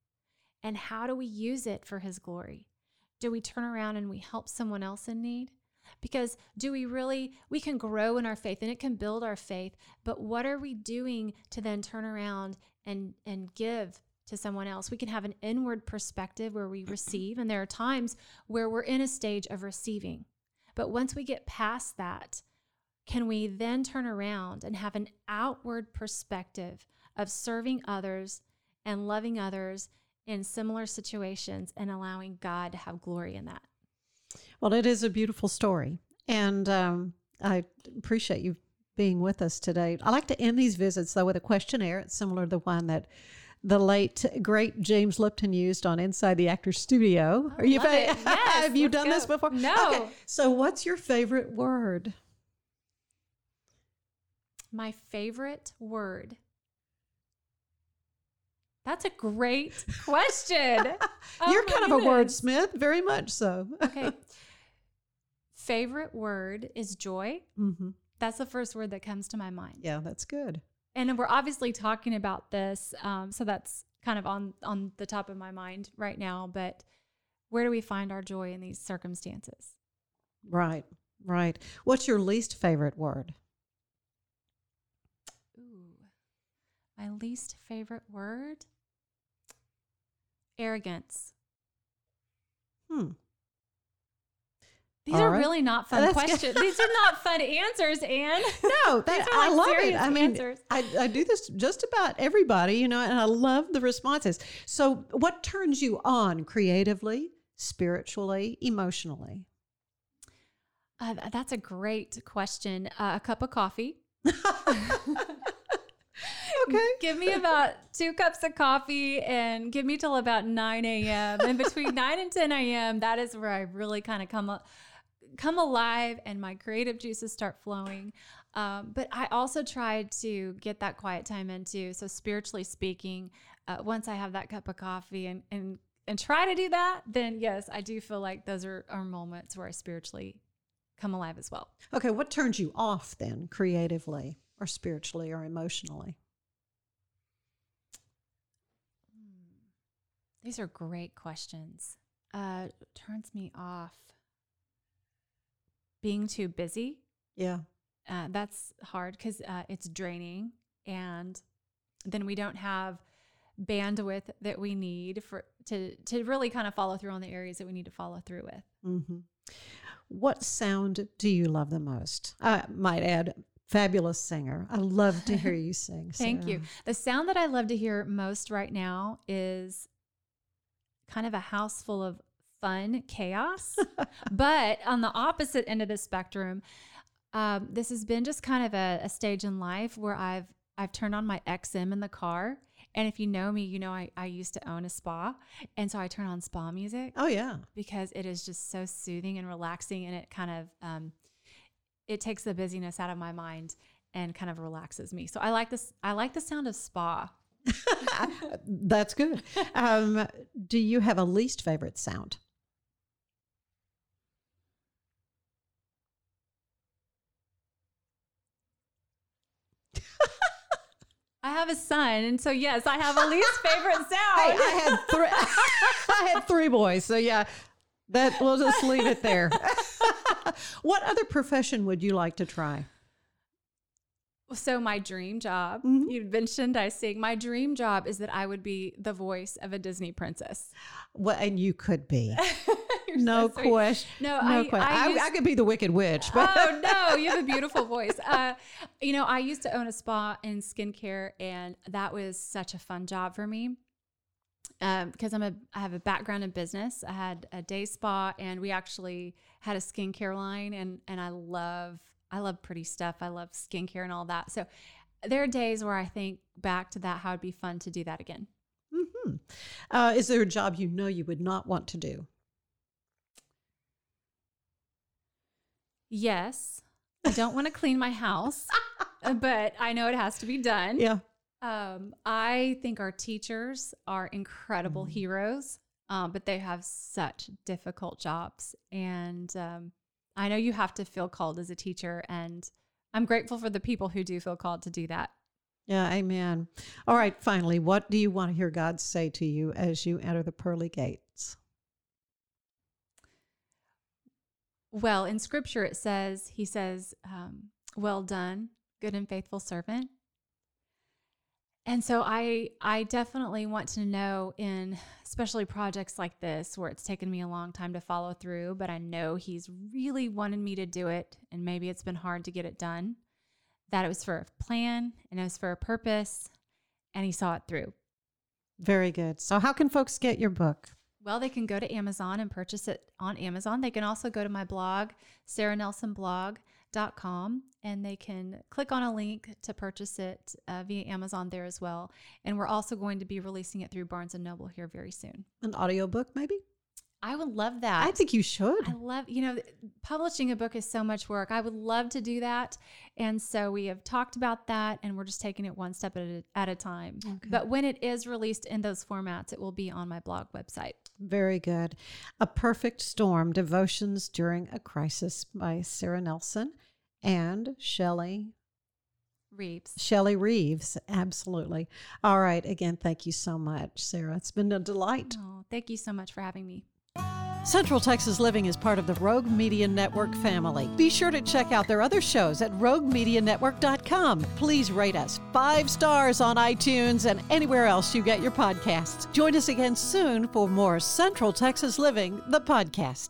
And 0.64 0.78
how 0.78 1.08
do 1.08 1.16
we 1.16 1.26
use 1.26 1.68
it 1.68 1.86
for 1.86 2.00
his 2.00 2.20
glory? 2.20 2.69
Do 3.20 3.32
we 3.32 3.42
turn 3.42 3.64
around 3.64 3.98
and 3.98 4.10
we 4.10 4.20
help 4.20 4.48
someone 4.48 4.84
else 4.84 5.08
in 5.08 5.22
need? 5.22 5.52
Because 6.02 6.38
do 6.58 6.72
we 6.72 6.86
really, 6.86 7.34
we 7.50 7.60
can 7.60 7.78
grow 7.78 8.18
in 8.18 8.26
our 8.26 8.36
faith 8.36 8.60
and 8.62 8.72
it 8.72 8.80
can 8.80 8.96
build 8.96 9.24
our 9.24 9.36
faith, 9.36 9.76
but 10.04 10.22
what 10.22 10.46
are 10.46 10.58
we 10.58 10.74
doing 10.74 11.34
to 11.50 11.62
then 11.62 11.82
turn 11.82 12.06
around 12.06 12.58
and, 12.86 13.14
and 13.26 13.54
give 13.56 14.00
to 14.28 14.38
someone 14.38 14.68
else? 14.68 14.92
We 14.92 14.98
can 14.98 15.10
have 15.10 15.26
an 15.26 15.36
inward 15.42 15.86
perspective 15.86 16.54
where 16.54 16.70
we 16.70 16.84
receive, 16.88 17.38
and 17.38 17.50
there 17.50 17.62
are 17.62 17.68
times 17.68 18.16
where 18.48 18.70
we're 18.70 18.82
in 18.82 19.02
a 19.02 19.08
stage 19.08 19.48
of 19.48 19.64
receiving. 19.64 20.26
But 20.76 20.92
once 20.92 21.16
we 21.16 21.24
get 21.24 21.46
past 21.46 21.98
that, 21.98 22.42
can 23.06 23.28
we 23.28 23.48
then 23.48 23.84
turn 23.84 24.06
around 24.06 24.64
and 24.64 24.76
have 24.76 24.96
an 24.96 25.10
outward 25.28 25.94
perspective 25.94 26.86
of 27.18 27.30
serving 27.30 27.82
others 27.88 28.42
and 28.86 29.08
loving 29.08 29.40
others 29.40 29.90
in 30.30 30.44
similar 30.44 30.86
situations 30.86 31.74
and 31.76 31.90
allowing 31.90 32.38
God 32.40 32.72
to 32.74 32.78
have 32.78 33.02
glory 33.02 33.36
in 33.36 33.46
that. 33.46 33.64
Well, 34.62 34.74
it 34.74 34.86
is 34.86 35.04
a 35.04 35.10
beautiful 35.10 35.50
story. 35.50 35.98
And 36.28 36.70
um, 36.70 37.14
I 37.42 37.66
appreciate 37.98 38.42
you 38.42 38.56
being 38.96 39.22
with 39.22 39.42
us 39.42 39.60
today. 39.60 39.98
I 40.04 40.12
like 40.12 40.28
to 40.28 40.40
end 40.40 40.60
these 40.60 40.76
visits, 40.76 41.14
though, 41.14 41.26
with 41.26 41.36
a 41.36 41.40
questionnaire. 41.40 41.98
It's 42.00 42.16
similar 42.16 42.44
to 42.44 42.50
the 42.50 42.60
one 42.60 42.86
that 42.88 43.08
the 43.64 43.80
late 43.80 44.24
great 44.44 44.80
James 44.82 45.20
Lipton 45.20 45.52
used 45.52 45.88
on 45.88 46.00
Inside 46.00 46.38
the 46.38 46.48
Actors 46.48 46.80
Studio. 46.80 47.52
Are 47.58 47.66
you 47.66 47.82
yes, 47.84 48.24
have 48.24 48.76
you 48.76 48.88
done 48.88 49.08
go. 49.08 49.12
this 49.12 49.26
before? 49.26 49.50
No. 49.50 49.88
Okay. 49.96 50.10
So, 50.28 50.52
what's 50.52 50.86
your 50.86 50.96
favorite 50.96 51.52
word? 51.52 52.14
My 54.72 54.92
favorite 54.92 55.74
word 55.80 56.38
that's 58.90 59.06
a 59.06 59.10
great 59.12 59.86
question. 60.04 60.88
oh 61.42 61.52
You're 61.52 61.64
kind 61.66 61.92
of 61.92 62.02
a 62.02 62.06
wordsmith, 62.06 62.74
very 62.74 63.02
much 63.02 63.30
so. 63.30 63.68
okay. 63.84 64.12
Favorite 65.56 66.16
word 66.16 66.72
is 66.74 66.96
joy. 66.96 67.42
Mm-hmm. 67.60 67.90
That's 68.18 68.40
the 68.40 68.48
first 68.48 68.76
word 68.76 68.90
that 68.90 69.04
comes 69.04 69.28
to 69.28 69.38
my 69.38 69.52
mind. 69.52 69.82
Yeah, 69.82 70.00
that's 70.04 70.26
good. 70.26 70.62
And 70.96 71.16
we're 71.20 71.28
obviously 71.28 71.72
talking 71.72 72.16
about 72.16 72.50
this, 72.50 72.96
um, 73.04 73.32
so 73.32 73.44
that's 73.44 73.86
kind 74.04 74.18
of 74.18 74.26
on 74.26 74.56
on 74.64 74.92
the 74.98 75.06
top 75.06 75.30
of 75.30 75.38
my 75.38 75.52
mind 75.52 75.92
right 75.96 76.18
now. 76.18 76.50
But 76.52 76.84
where 77.50 77.64
do 77.64 77.70
we 77.70 77.82
find 77.82 78.12
our 78.12 78.24
joy 78.24 78.54
in 78.54 78.60
these 78.60 78.80
circumstances? 78.80 79.76
Right, 80.50 80.86
right. 81.24 81.60
What's 81.84 82.08
your 82.08 82.20
least 82.20 82.60
favorite 82.60 82.98
word? 82.98 83.36
Ooh, 85.60 85.94
my 86.98 87.12
least 87.12 87.56
favorite 87.68 88.04
word 88.12 88.66
arrogance. 90.60 91.34
Hmm. 92.92 93.12
These 95.10 95.16
All 95.16 95.24
are 95.24 95.32
right. 95.32 95.40
really 95.40 95.64
not 95.64 95.90
fun 95.90 96.14
questions. 96.14 96.56
These 96.60 96.80
are 96.80 96.88
not 97.06 97.24
fun 97.24 97.42
answers, 97.42 98.04
Anne. 98.04 98.44
No, 98.86 99.02
that, 99.08 99.28
I 99.34 99.50
love 99.50 99.76
it. 99.80 99.96
I 99.96 100.10
mean, 100.10 100.40
I, 100.70 100.84
I 101.00 101.08
do 101.08 101.24
this 101.24 101.48
just 101.50 101.84
about 101.84 102.14
everybody, 102.20 102.76
you 102.76 102.88
know, 102.88 103.02
and 103.02 103.20
I 103.20 103.24
love 103.24 103.66
the 103.72 103.82
responses. 103.82 104.38
So, 104.68 105.06
what 105.12 105.42
turns 105.42 105.82
you 105.82 106.00
on 106.06 106.44
creatively, 106.44 107.32
spiritually, 107.56 108.60
emotionally? 108.62 109.46
Uh, 111.00 111.16
that's 111.32 111.54
a 111.54 111.58
great 111.58 112.22
question. 112.24 112.88
Uh, 113.00 113.14
a 113.16 113.20
cup 113.20 113.42
of 113.42 113.50
coffee. 113.50 113.98
Okay. 116.68 116.88
Give 117.00 117.18
me 117.18 117.34
about 117.34 117.72
two 117.94 118.14
cups 118.14 118.44
of 118.44 118.56
coffee 118.56 119.22
and 119.22 119.72
give 119.72 119.86
me 119.86 119.98
till 119.98 120.18
about 120.18 120.46
9 120.46 120.86
a.m. 120.86 121.40
And 121.42 121.58
between 121.58 121.96
9 121.96 122.20
and 122.20 122.32
10 122.32 122.52
a.m., 122.52 123.00
that 123.00 123.20
is 123.20 123.36
where 123.36 123.50
I 123.50 123.62
really 123.62 124.02
kind 124.02 124.22
of 124.22 124.30
come 124.30 124.50
up 124.50 124.68
come 125.38 125.58
alive 125.58 126.20
and 126.26 126.42
my 126.42 126.56
creative 126.56 127.00
juices 127.00 127.32
start 127.32 127.58
flowing. 127.64 128.12
Um, 128.56 128.92
but 128.94 129.08
I 129.12 129.28
also 129.32 129.64
try 129.64 130.04
to 130.22 130.54
get 130.60 130.80
that 130.82 130.98
quiet 130.98 131.26
time 131.26 131.50
into. 131.50 131.94
So 131.94 132.08
spiritually 132.08 132.64
speaking, 132.64 133.30
uh, 133.68 133.78
once 133.82 134.08
I 134.08 134.16
have 134.16 134.34
that 134.34 134.50
cup 134.50 134.68
of 134.68 134.76
coffee 134.76 135.28
and, 135.28 135.44
and 135.52 135.80
and 136.08 136.18
try 136.18 136.48
to 136.48 136.56
do 136.56 136.70
that, 136.70 137.02
then 137.06 137.40
yes, 137.40 137.70
I 137.72 137.82
do 137.82 138.02
feel 138.02 138.20
like 138.20 138.44
those 138.44 138.66
are, 138.66 138.84
are 138.90 139.04
moments 139.04 139.56
where 139.56 139.68
I 139.68 139.72
spiritually 139.72 140.38
come 141.00 141.14
alive 141.14 141.38
as 141.38 141.52
well. 141.52 141.70
Okay, 141.94 142.10
what 142.10 142.32
turns 142.32 142.60
you 142.60 142.72
off 142.74 143.16
then, 143.20 143.48
creatively 143.52 144.40
or 144.60 144.66
spiritually 144.66 145.32
or 145.32 145.44
emotionally? 145.44 146.18
These 150.44 150.60
are 150.60 150.68
great 150.68 151.16
questions. 151.16 151.98
Uh, 152.34 152.68
turns 152.96 153.32
me 153.34 153.52
off 153.56 153.96
being 156.02 156.28
too 156.28 156.48
busy. 156.48 157.00
Yeah. 157.36 157.60
Uh, 158.08 158.28
that's 158.30 158.74
hard 158.84 159.18
because 159.18 159.42
uh, 159.42 159.64
it's 159.70 159.88
draining, 159.88 160.52
and 160.88 161.40
then 162.06 162.26
we 162.26 162.36
don't 162.36 162.56
have 162.56 162.98
bandwidth 163.64 164.24
that 164.42 164.58
we 164.58 164.74
need 164.74 165.24
for 165.24 165.44
to 165.66 165.96
to 165.96 166.24
really 166.24 166.50
kind 166.50 166.66
of 166.68 166.74
follow 166.74 166.98
through 166.98 167.12
on 167.12 167.22
the 167.22 167.32
areas 167.32 167.58
that 167.58 167.68
we 167.68 167.74
need 167.74 167.86
to 167.86 167.92
follow 167.92 168.22
through 168.26 168.44
with. 168.44 168.64
hmm 168.84 169.18
What 170.08 170.44
sound 170.44 171.08
do 171.18 171.30
you 171.30 171.46
love 171.46 171.70
the 171.70 171.80
most? 171.80 172.36
I 172.42 172.64
might 172.74 173.04
add, 173.04 173.36
fabulous 173.68 174.20
singer. 174.20 174.68
I 174.72 174.78
love 174.78 175.24
to 175.26 175.38
hear 175.38 175.54
you 175.68 175.74
sing. 175.74 176.12
Thank 176.16 176.48
you. 176.48 176.62
The 176.86 176.94
sound 176.96 177.30
that 177.30 177.38
I 177.38 177.46
love 177.46 177.68
to 177.68 177.78
hear 177.78 178.06
most 178.06 178.50
right 178.50 178.72
now 178.72 179.20
is 179.28 179.88
kind 181.10 181.28
of 181.28 181.34
a 181.34 181.40
house 181.40 181.82
full 181.82 182.04
of 182.04 182.22
fun 182.62 183.04
chaos. 183.08 183.76
but 184.32 184.80
on 184.86 185.02
the 185.02 185.12
opposite 185.14 185.66
end 185.68 185.82
of 185.82 185.88
the 185.88 185.98
spectrum, 185.98 186.62
um, 187.34 187.68
this 187.72 187.90
has 187.90 188.06
been 188.06 188.24
just 188.24 188.42
kind 188.44 188.66
of 188.66 188.74
a, 188.74 189.00
a 189.04 189.10
stage 189.10 189.44
in 189.44 189.60
life 189.60 189.98
where 189.98 190.16
I've 190.16 190.46
I've 190.78 190.92
turned 190.94 191.14
on 191.14 191.26
my 191.28 191.42
XM 191.46 191.92
in 191.92 192.00
the 192.00 192.08
car. 192.10 192.58
And 192.96 193.08
if 193.08 193.20
you 193.20 193.28
know 193.28 193.52
me, 193.52 193.64
you 193.64 193.80
know 193.80 193.92
I, 193.92 194.10
I 194.16 194.26
used 194.26 194.54
to 194.54 194.70
own 194.70 194.86
a 194.86 194.90
spa. 194.90 195.36
And 195.78 195.92
so 195.92 196.00
I 196.00 196.08
turn 196.08 196.26
on 196.26 196.42
spa 196.42 196.72
music 196.72 197.14
Oh 197.18 197.28
yeah. 197.28 197.58
because 197.76 198.12
it 198.16 198.26
is 198.26 198.46
just 198.46 198.72
so 198.72 198.86
soothing 198.86 199.38
and 199.38 199.48
relaxing 199.48 200.06
and 200.06 200.16
it 200.16 200.30
kind 200.30 200.50
of 200.50 200.70
um, 200.82 201.12
it 202.08 202.22
takes 202.22 202.44
the 202.44 202.54
busyness 202.54 203.00
out 203.00 203.10
of 203.10 203.18
my 203.18 203.32
mind 203.32 203.76
and 204.14 204.34
kind 204.34 204.50
of 204.50 204.58
relaxes 204.58 205.14
me. 205.14 205.28
So 205.28 205.40
I 205.40 205.52
like 205.52 205.70
this 205.70 205.94
I 206.02 206.14
like 206.14 206.34
the 206.34 206.42
sound 206.42 206.68
of 206.68 206.76
spa. 206.76 207.30
That's 208.66 209.14
good. 209.14 209.44
Um, 209.76 210.28
do 210.70 210.78
you 210.78 211.00
have 211.00 211.18
a 211.18 211.24
least 211.24 211.64
favorite 211.64 211.98
sound? 211.98 212.38
I 221.44 221.50
have 221.52 221.70
a 221.70 221.76
son, 221.76 222.24
and 222.24 222.40
so 222.40 222.52
yes, 222.52 222.86
I 222.86 222.98
have 222.98 223.18
a 223.18 223.26
least 223.30 223.52
favorite 223.66 223.96
sound. 223.96 224.10
Hey, 224.12 224.58
I 224.60 224.82
had 224.84 225.00
three. 225.10 225.28
I 226.16 226.30
had 226.34 226.48
three 226.48 226.68
boys, 226.68 227.04
so 227.04 227.18
yeah, 227.18 227.46
that 228.10 228.40
we'll 228.40 228.58
just 228.58 228.84
leave 228.84 229.08
it 229.08 229.24
there. 229.24 229.50
what 230.84 231.02
other 231.04 231.24
profession 231.26 231.86
would 231.86 232.04
you 232.04 232.12
like 232.14 232.36
to 232.38 232.46
try? 232.46 232.86
So 234.54 234.80
my 234.80 234.98
dream 235.00 235.40
job, 235.40 235.84
Mhm. 235.84 236.12
you 236.12 236.26
mentioned 236.26 236.76
I 236.76 236.90
sing. 236.90 237.20
My 237.20 237.36
dream 237.36 237.76
job 237.76 238.08
is 238.08 238.18
that 238.18 238.34
I 238.34 238.46
would 238.48 238.64
be 238.64 238.96
the 238.98 239.14
voice 239.14 239.58
of 239.62 239.74
a 239.74 239.80
Disney 239.80 240.12
princess. 240.12 240.72
Well, 241.14 241.38
and 241.40 241.60
you 241.60 241.74
could 241.74 242.08
be. 242.08 242.36
No 243.16 243.50
so 243.50 243.64
question. 243.64 244.08
No, 244.20 244.40
no 244.42 244.60
I- 244.62 244.68
question. 244.68 244.88
I 244.88 245.06
I, 245.06 245.08
used- 245.08 245.22
I 245.24 245.30
could 245.32 245.44
be 245.44 245.56
the 245.56 245.64
Wicked 245.64 245.90
Witch, 245.90 246.28
but 246.32 246.48
oh 246.56 246.80
no, 247.10 247.16
you 247.16 247.32
have 247.32 247.40
a 247.40 247.44
beautiful 247.44 247.84
voice. 247.86 248.20
Uh, 248.26 248.54
you 249.02 249.14
know, 249.14 249.26
I 249.26 249.40
used 249.40 249.64
to 249.64 249.76
own 249.76 249.88
a 249.88 249.92
spa 249.92 250.38
in 250.44 250.60
skincare, 250.62 251.32
and 251.40 251.76
that 251.90 252.14
was 252.14 252.40
such 252.40 252.76
a 252.76 252.80
fun 252.80 253.08
job 253.08 253.34
for 253.36 253.48
me. 253.48 253.78
Um, 254.80 255.10
because 255.10 255.34
I'm 255.34 255.42
a, 255.42 255.54
I 255.74 255.80
have 255.80 255.94
a 255.94 256.00
background 256.00 256.44
in 256.44 256.52
business. 256.52 257.04
I 257.06 257.12
had 257.14 257.48
a 257.52 257.64
day 257.64 257.86
spa, 257.86 258.34
and 258.38 258.60
we 258.62 258.70
actually 258.70 259.36
had 259.62 259.76
a 259.76 259.80
skincare 259.80 260.36
line, 260.36 260.76
and 260.76 261.02
and 261.08 261.20
I 261.20 261.30
love, 261.30 262.00
I 262.32 262.40
love 262.40 262.62
pretty 262.62 262.84
stuff. 262.84 263.16
I 263.22 263.28
love 263.30 263.52
skincare 263.52 264.04
and 264.04 264.14
all 264.14 264.26
that. 264.26 264.52
So 264.52 264.66
there 265.28 265.44
are 265.44 265.48
days 265.48 265.84
where 265.84 265.96
I 265.96 266.06
think 266.06 266.40
back 266.58 266.92
to 266.92 267.00
that, 267.00 267.20
how 267.20 267.32
it'd 267.32 267.42
be 267.42 267.52
fun 267.52 267.80
to 267.80 267.90
do 267.90 268.04
that 268.04 268.20
again. 268.22 268.48
Mm-hmm. 268.94 269.36
uh, 269.92 270.14
is 270.16 270.28
there 270.28 270.42
a 270.42 270.46
job 270.46 270.76
you 270.78 270.88
know 270.88 271.08
you 271.08 271.24
would 271.26 271.42
not 271.42 271.68
want 271.68 271.88
to 271.90 271.98
do? 271.98 272.26
Yes, 276.10 276.82
I 277.26 277.32
don't 277.32 277.54
want 277.54 277.68
to 277.68 277.72
clean 277.74 278.00
my 278.00 278.12
house, 278.12 278.68
but 279.36 279.74
I 279.80 279.94
know 279.94 280.08
it 280.08 280.16
has 280.16 280.40
to 280.40 280.46
be 280.46 280.58
done. 280.58 281.00
Yeah. 281.00 281.20
Um, 281.62 282.16
I 282.26 282.80
think 282.82 283.00
our 283.00 283.12
teachers 283.12 283.94
are 284.08 284.28
incredible 284.28 285.06
Mm. 285.06 285.12
heroes, 285.12 285.80
um, 286.10 286.32
but 286.32 286.46
they 286.46 286.58
have 286.60 286.84
such 286.84 287.50
difficult 287.66 288.20
jobs. 288.20 288.76
And 288.92 289.56
um, 289.58 289.92
I 290.40 290.48
know 290.48 290.56
you 290.56 290.72
have 290.72 290.94
to 290.94 291.04
feel 291.04 291.28
called 291.28 291.60
as 291.60 291.70
a 291.70 291.76
teacher, 291.76 292.24
and 292.30 292.68
I'm 293.14 293.26
grateful 293.26 293.58
for 293.58 293.70
the 293.70 293.82
people 293.82 294.08
who 294.08 294.24
do 294.24 294.40
feel 294.40 294.56
called 294.56 294.84
to 294.84 294.90
do 294.90 295.06
that. 295.08 295.32
Yeah, 295.86 296.10
amen. 296.14 296.70
All 297.06 297.18
right, 297.18 297.36
finally, 297.44 297.78
what 297.78 298.10
do 298.10 298.18
you 298.18 298.32
want 298.32 298.52
to 298.52 298.56
hear 298.56 298.70
God 298.70 299.02
say 299.02 299.30
to 299.32 299.46
you 299.46 299.74
as 299.74 300.06
you 300.06 300.18
enter 300.20 300.42
the 300.42 300.54
pearly 300.54 300.88
gates? 300.88 301.58
Well, 304.94 305.26
in 305.26 305.40
scripture, 305.40 305.84
it 305.84 305.98
says, 305.98 306.48
He 306.56 306.64
says, 306.64 307.14
um, 307.26 307.72
Well 307.98 308.24
done, 308.24 308.70
good 309.02 309.16
and 309.16 309.28
faithful 309.28 309.60
servant. 309.60 310.10
And 311.86 312.04
so 312.04 312.22
I 312.24 312.70
I 312.82 313.04
definitely 313.04 313.66
want 313.66 313.88
to 313.90 314.06
know 314.06 314.54
in 314.58 314.98
especially 315.26 315.66
projects 315.66 316.20
like 316.20 316.40
this 316.40 316.78
where 316.78 316.90
it's 316.90 317.04
taken 317.04 317.32
me 317.32 317.42
a 317.42 317.48
long 317.48 317.72
time 317.72 317.94
to 317.94 318.02
follow 318.02 318.34
through, 318.34 318.76
but 318.76 318.90
I 318.90 318.98
know 318.98 319.36
he's 319.36 319.70
really 319.94 320.30
wanted 320.30 320.60
me 320.60 320.76
to 320.76 320.86
do 320.86 321.08
it 321.08 321.38
and 321.52 321.66
maybe 321.66 321.90
it's 321.90 322.04
been 322.04 322.16
hard 322.16 322.46
to 322.46 322.52
get 322.52 322.66
it 322.66 322.78
done. 322.78 323.16
That 323.92 324.06
it 324.06 324.08
was 324.08 324.24
for 324.24 324.38
a 324.38 324.64
plan 324.64 325.14
and 325.32 325.40
it 325.40 325.44
was 325.44 325.58
for 325.58 325.72
a 325.72 325.78
purpose 325.78 326.52
and 327.16 327.26
he 327.26 327.32
saw 327.32 327.56
it 327.56 327.64
through. 327.68 327.94
Very 328.80 329.12
good. 329.12 329.42
So, 329.42 329.60
how 329.60 329.74
can 329.74 329.90
folks 329.90 330.18
get 330.18 330.40
your 330.40 330.50
book? 330.50 330.90
Well, 331.24 331.40
they 331.40 331.50
can 331.50 331.66
go 331.66 331.80
to 331.80 331.94
Amazon 331.94 332.40
and 332.40 332.50
purchase 332.50 332.88
it 332.88 333.04
on 333.20 333.36
Amazon. 333.38 333.82
They 333.82 333.92
can 333.92 334.06
also 334.06 334.30
go 334.30 334.42
to 334.42 334.50
my 334.50 334.64
blog, 334.64 335.10
Sarah 335.46 335.76
Nelson 335.76 336.14
blog, 336.14 336.58
sarah.nelsonblog.com, 336.94 337.64
and 337.84 338.06
they 338.06 338.16
can 338.16 338.62
click 338.70 338.92
on 338.92 339.04
a 339.04 339.14
link 339.14 339.56
to 339.64 339.74
purchase 339.74 340.20
it 340.20 340.56
uh, 340.68 340.84
via 340.88 341.06
Amazon 341.08 341.50
there 341.50 341.66
as 341.66 341.82
well. 341.82 342.12
And 342.46 342.58
we're 342.58 342.68
also 342.68 342.96
going 342.96 343.20
to 343.20 343.26
be 343.26 343.40
releasing 343.40 343.82
it 343.82 343.92
through 343.92 344.06
Barnes 344.06 344.36
and 344.36 344.44
Noble 344.44 344.68
here 344.68 344.88
very 344.88 345.12
soon. 345.12 345.46
An 345.62 345.76
audiobook, 345.76 346.30
maybe? 346.36 346.60
I 347.22 347.36
would 347.36 347.50
love 347.50 347.82
that. 347.82 348.08
I 348.08 348.12
think 348.12 348.32
you 348.32 348.42
should. 348.42 348.88
I 348.88 348.94
love, 348.94 349.28
you 349.28 349.42
know, 349.42 349.58
publishing 350.02 350.52
a 350.52 350.56
book 350.56 350.74
is 350.74 350.90
so 350.90 351.04
much 351.04 351.28
work. 351.28 351.52
I 351.52 351.60
would 351.60 351.74
love 351.74 352.08
to 352.10 352.22
do 352.22 352.40
that. 352.40 352.78
And 353.18 353.42
so 353.42 353.72
we 353.72 353.88
have 353.88 354.06
talked 354.06 354.38
about 354.38 354.68
that 354.68 355.00
and 355.04 355.18
we're 355.18 355.26
just 355.26 355.42
taking 355.42 355.66
it 355.66 355.78
one 355.78 355.94
step 355.94 356.16
at 356.16 356.24
a, 356.24 356.44
at 356.56 356.70
a 356.70 356.76
time. 356.76 357.20
Okay. 357.26 357.50
But 357.50 357.68
when 357.68 357.84
it 357.84 358.02
is 358.02 358.26
released 358.26 358.66
in 358.68 358.82
those 358.82 359.04
formats, 359.04 359.52
it 359.52 359.60
will 359.60 359.74
be 359.74 359.92
on 359.92 360.08
my 360.08 360.22
blog 360.22 360.48
website. 360.56 360.94
Very 361.20 361.60
good. 361.60 361.96
A 362.40 362.48
Perfect 362.48 363.02
Storm 363.02 363.52
Devotions 363.52 364.30
During 364.30 364.70
a 364.72 364.80
Crisis 364.80 365.44
by 365.44 365.82
Sarah 365.82 366.22
Nelson 366.22 366.74
and 367.22 367.76
Shelley 367.78 368.54
Reeves. 369.56 369.94
Shelley 369.98 370.36
Reeves. 370.36 370.98
Absolutely. 371.10 371.90
All 372.24 372.40
right. 372.40 372.66
Again, 372.66 372.98
thank 372.98 373.26
you 373.26 373.32
so 373.32 373.58
much, 373.58 374.02
Sarah. 374.02 374.36
It's 374.38 374.52
been 374.52 374.72
a 374.72 374.80
delight. 374.80 375.36
Oh, 375.38 375.66
thank 375.70 375.90
you 375.90 375.98
so 375.98 376.14
much 376.14 376.32
for 376.34 376.42
having 376.42 376.66
me. 376.66 376.86
Central 377.64 378.00
Texas 378.00 378.40
Living 378.40 378.66
is 378.66 378.78
part 378.78 379.00
of 379.00 379.08
the 379.08 379.14
Rogue 379.16 379.46
Media 379.46 379.88
Network 379.88 380.34
family. 380.36 380.90
Be 380.96 381.10
sure 381.10 381.32
to 381.32 381.42
check 381.42 381.72
out 381.72 381.88
their 381.88 382.02
other 382.02 382.22
shows 382.22 382.62
at 382.62 382.72
roguemedianetwork.com. 382.74 384.42
Please 384.56 384.92
rate 384.92 385.16
us 385.16 385.40
five 385.52 385.90
stars 385.90 386.42
on 386.42 386.56
iTunes 386.56 387.30
and 387.30 387.42
anywhere 387.50 387.86
else 387.86 388.16
you 388.16 388.24
get 388.24 388.42
your 388.42 388.52
podcasts. 388.52 389.32
Join 389.34 389.56
us 389.56 389.70
again 389.70 389.96
soon 389.96 390.48
for 390.48 390.68
more 390.68 391.00
Central 391.00 391.54
Texas 391.54 392.00
Living, 392.00 392.42
the 392.48 392.62
podcast. 392.62 393.30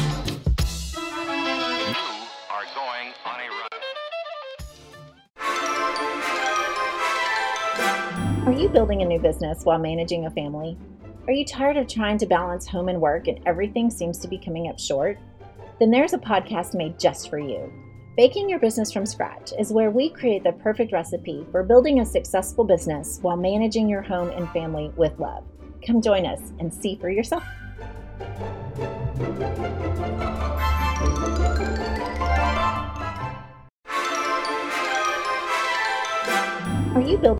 Are. 1.27 2.65
Are 8.45 8.51
you 8.51 8.69
building 8.69 9.01
a 9.01 9.05
new 9.05 9.19
business 9.19 9.63
while 9.63 9.77
managing 9.77 10.25
a 10.25 10.31
family? 10.31 10.77
Are 11.27 11.33
you 11.33 11.45
tired 11.45 11.77
of 11.77 11.87
trying 11.87 12.17
to 12.19 12.25
balance 12.25 12.67
home 12.67 12.89
and 12.89 12.99
work 12.99 13.27
and 13.27 13.39
everything 13.45 13.91
seems 13.91 14.17
to 14.19 14.27
be 14.27 14.39
coming 14.39 14.67
up 14.67 14.79
short? 14.79 15.19
Then 15.79 15.91
there's 15.91 16.13
a 16.13 16.17
podcast 16.17 16.73
made 16.73 16.99
just 16.99 17.29
for 17.29 17.37
you. 17.37 17.71
Baking 18.17 18.49
Your 18.49 18.59
Business 18.59 18.91
from 18.91 19.05
Scratch 19.05 19.53
is 19.59 19.71
where 19.71 19.91
we 19.91 20.09
create 20.09 20.43
the 20.43 20.53
perfect 20.53 20.91
recipe 20.91 21.45
for 21.51 21.63
building 21.63 21.99
a 21.99 22.05
successful 22.05 22.63
business 22.63 23.19
while 23.21 23.37
managing 23.37 23.87
your 23.87 24.01
home 24.01 24.29
and 24.29 24.49
family 24.49 24.91
with 24.97 25.17
love. 25.19 25.43
Come 25.85 26.01
join 26.01 26.25
us 26.25 26.41
and 26.59 26.73
see 26.73 26.97
for 26.97 27.09
yourself. 27.09 27.43
You 37.07 37.17
building 37.17 37.39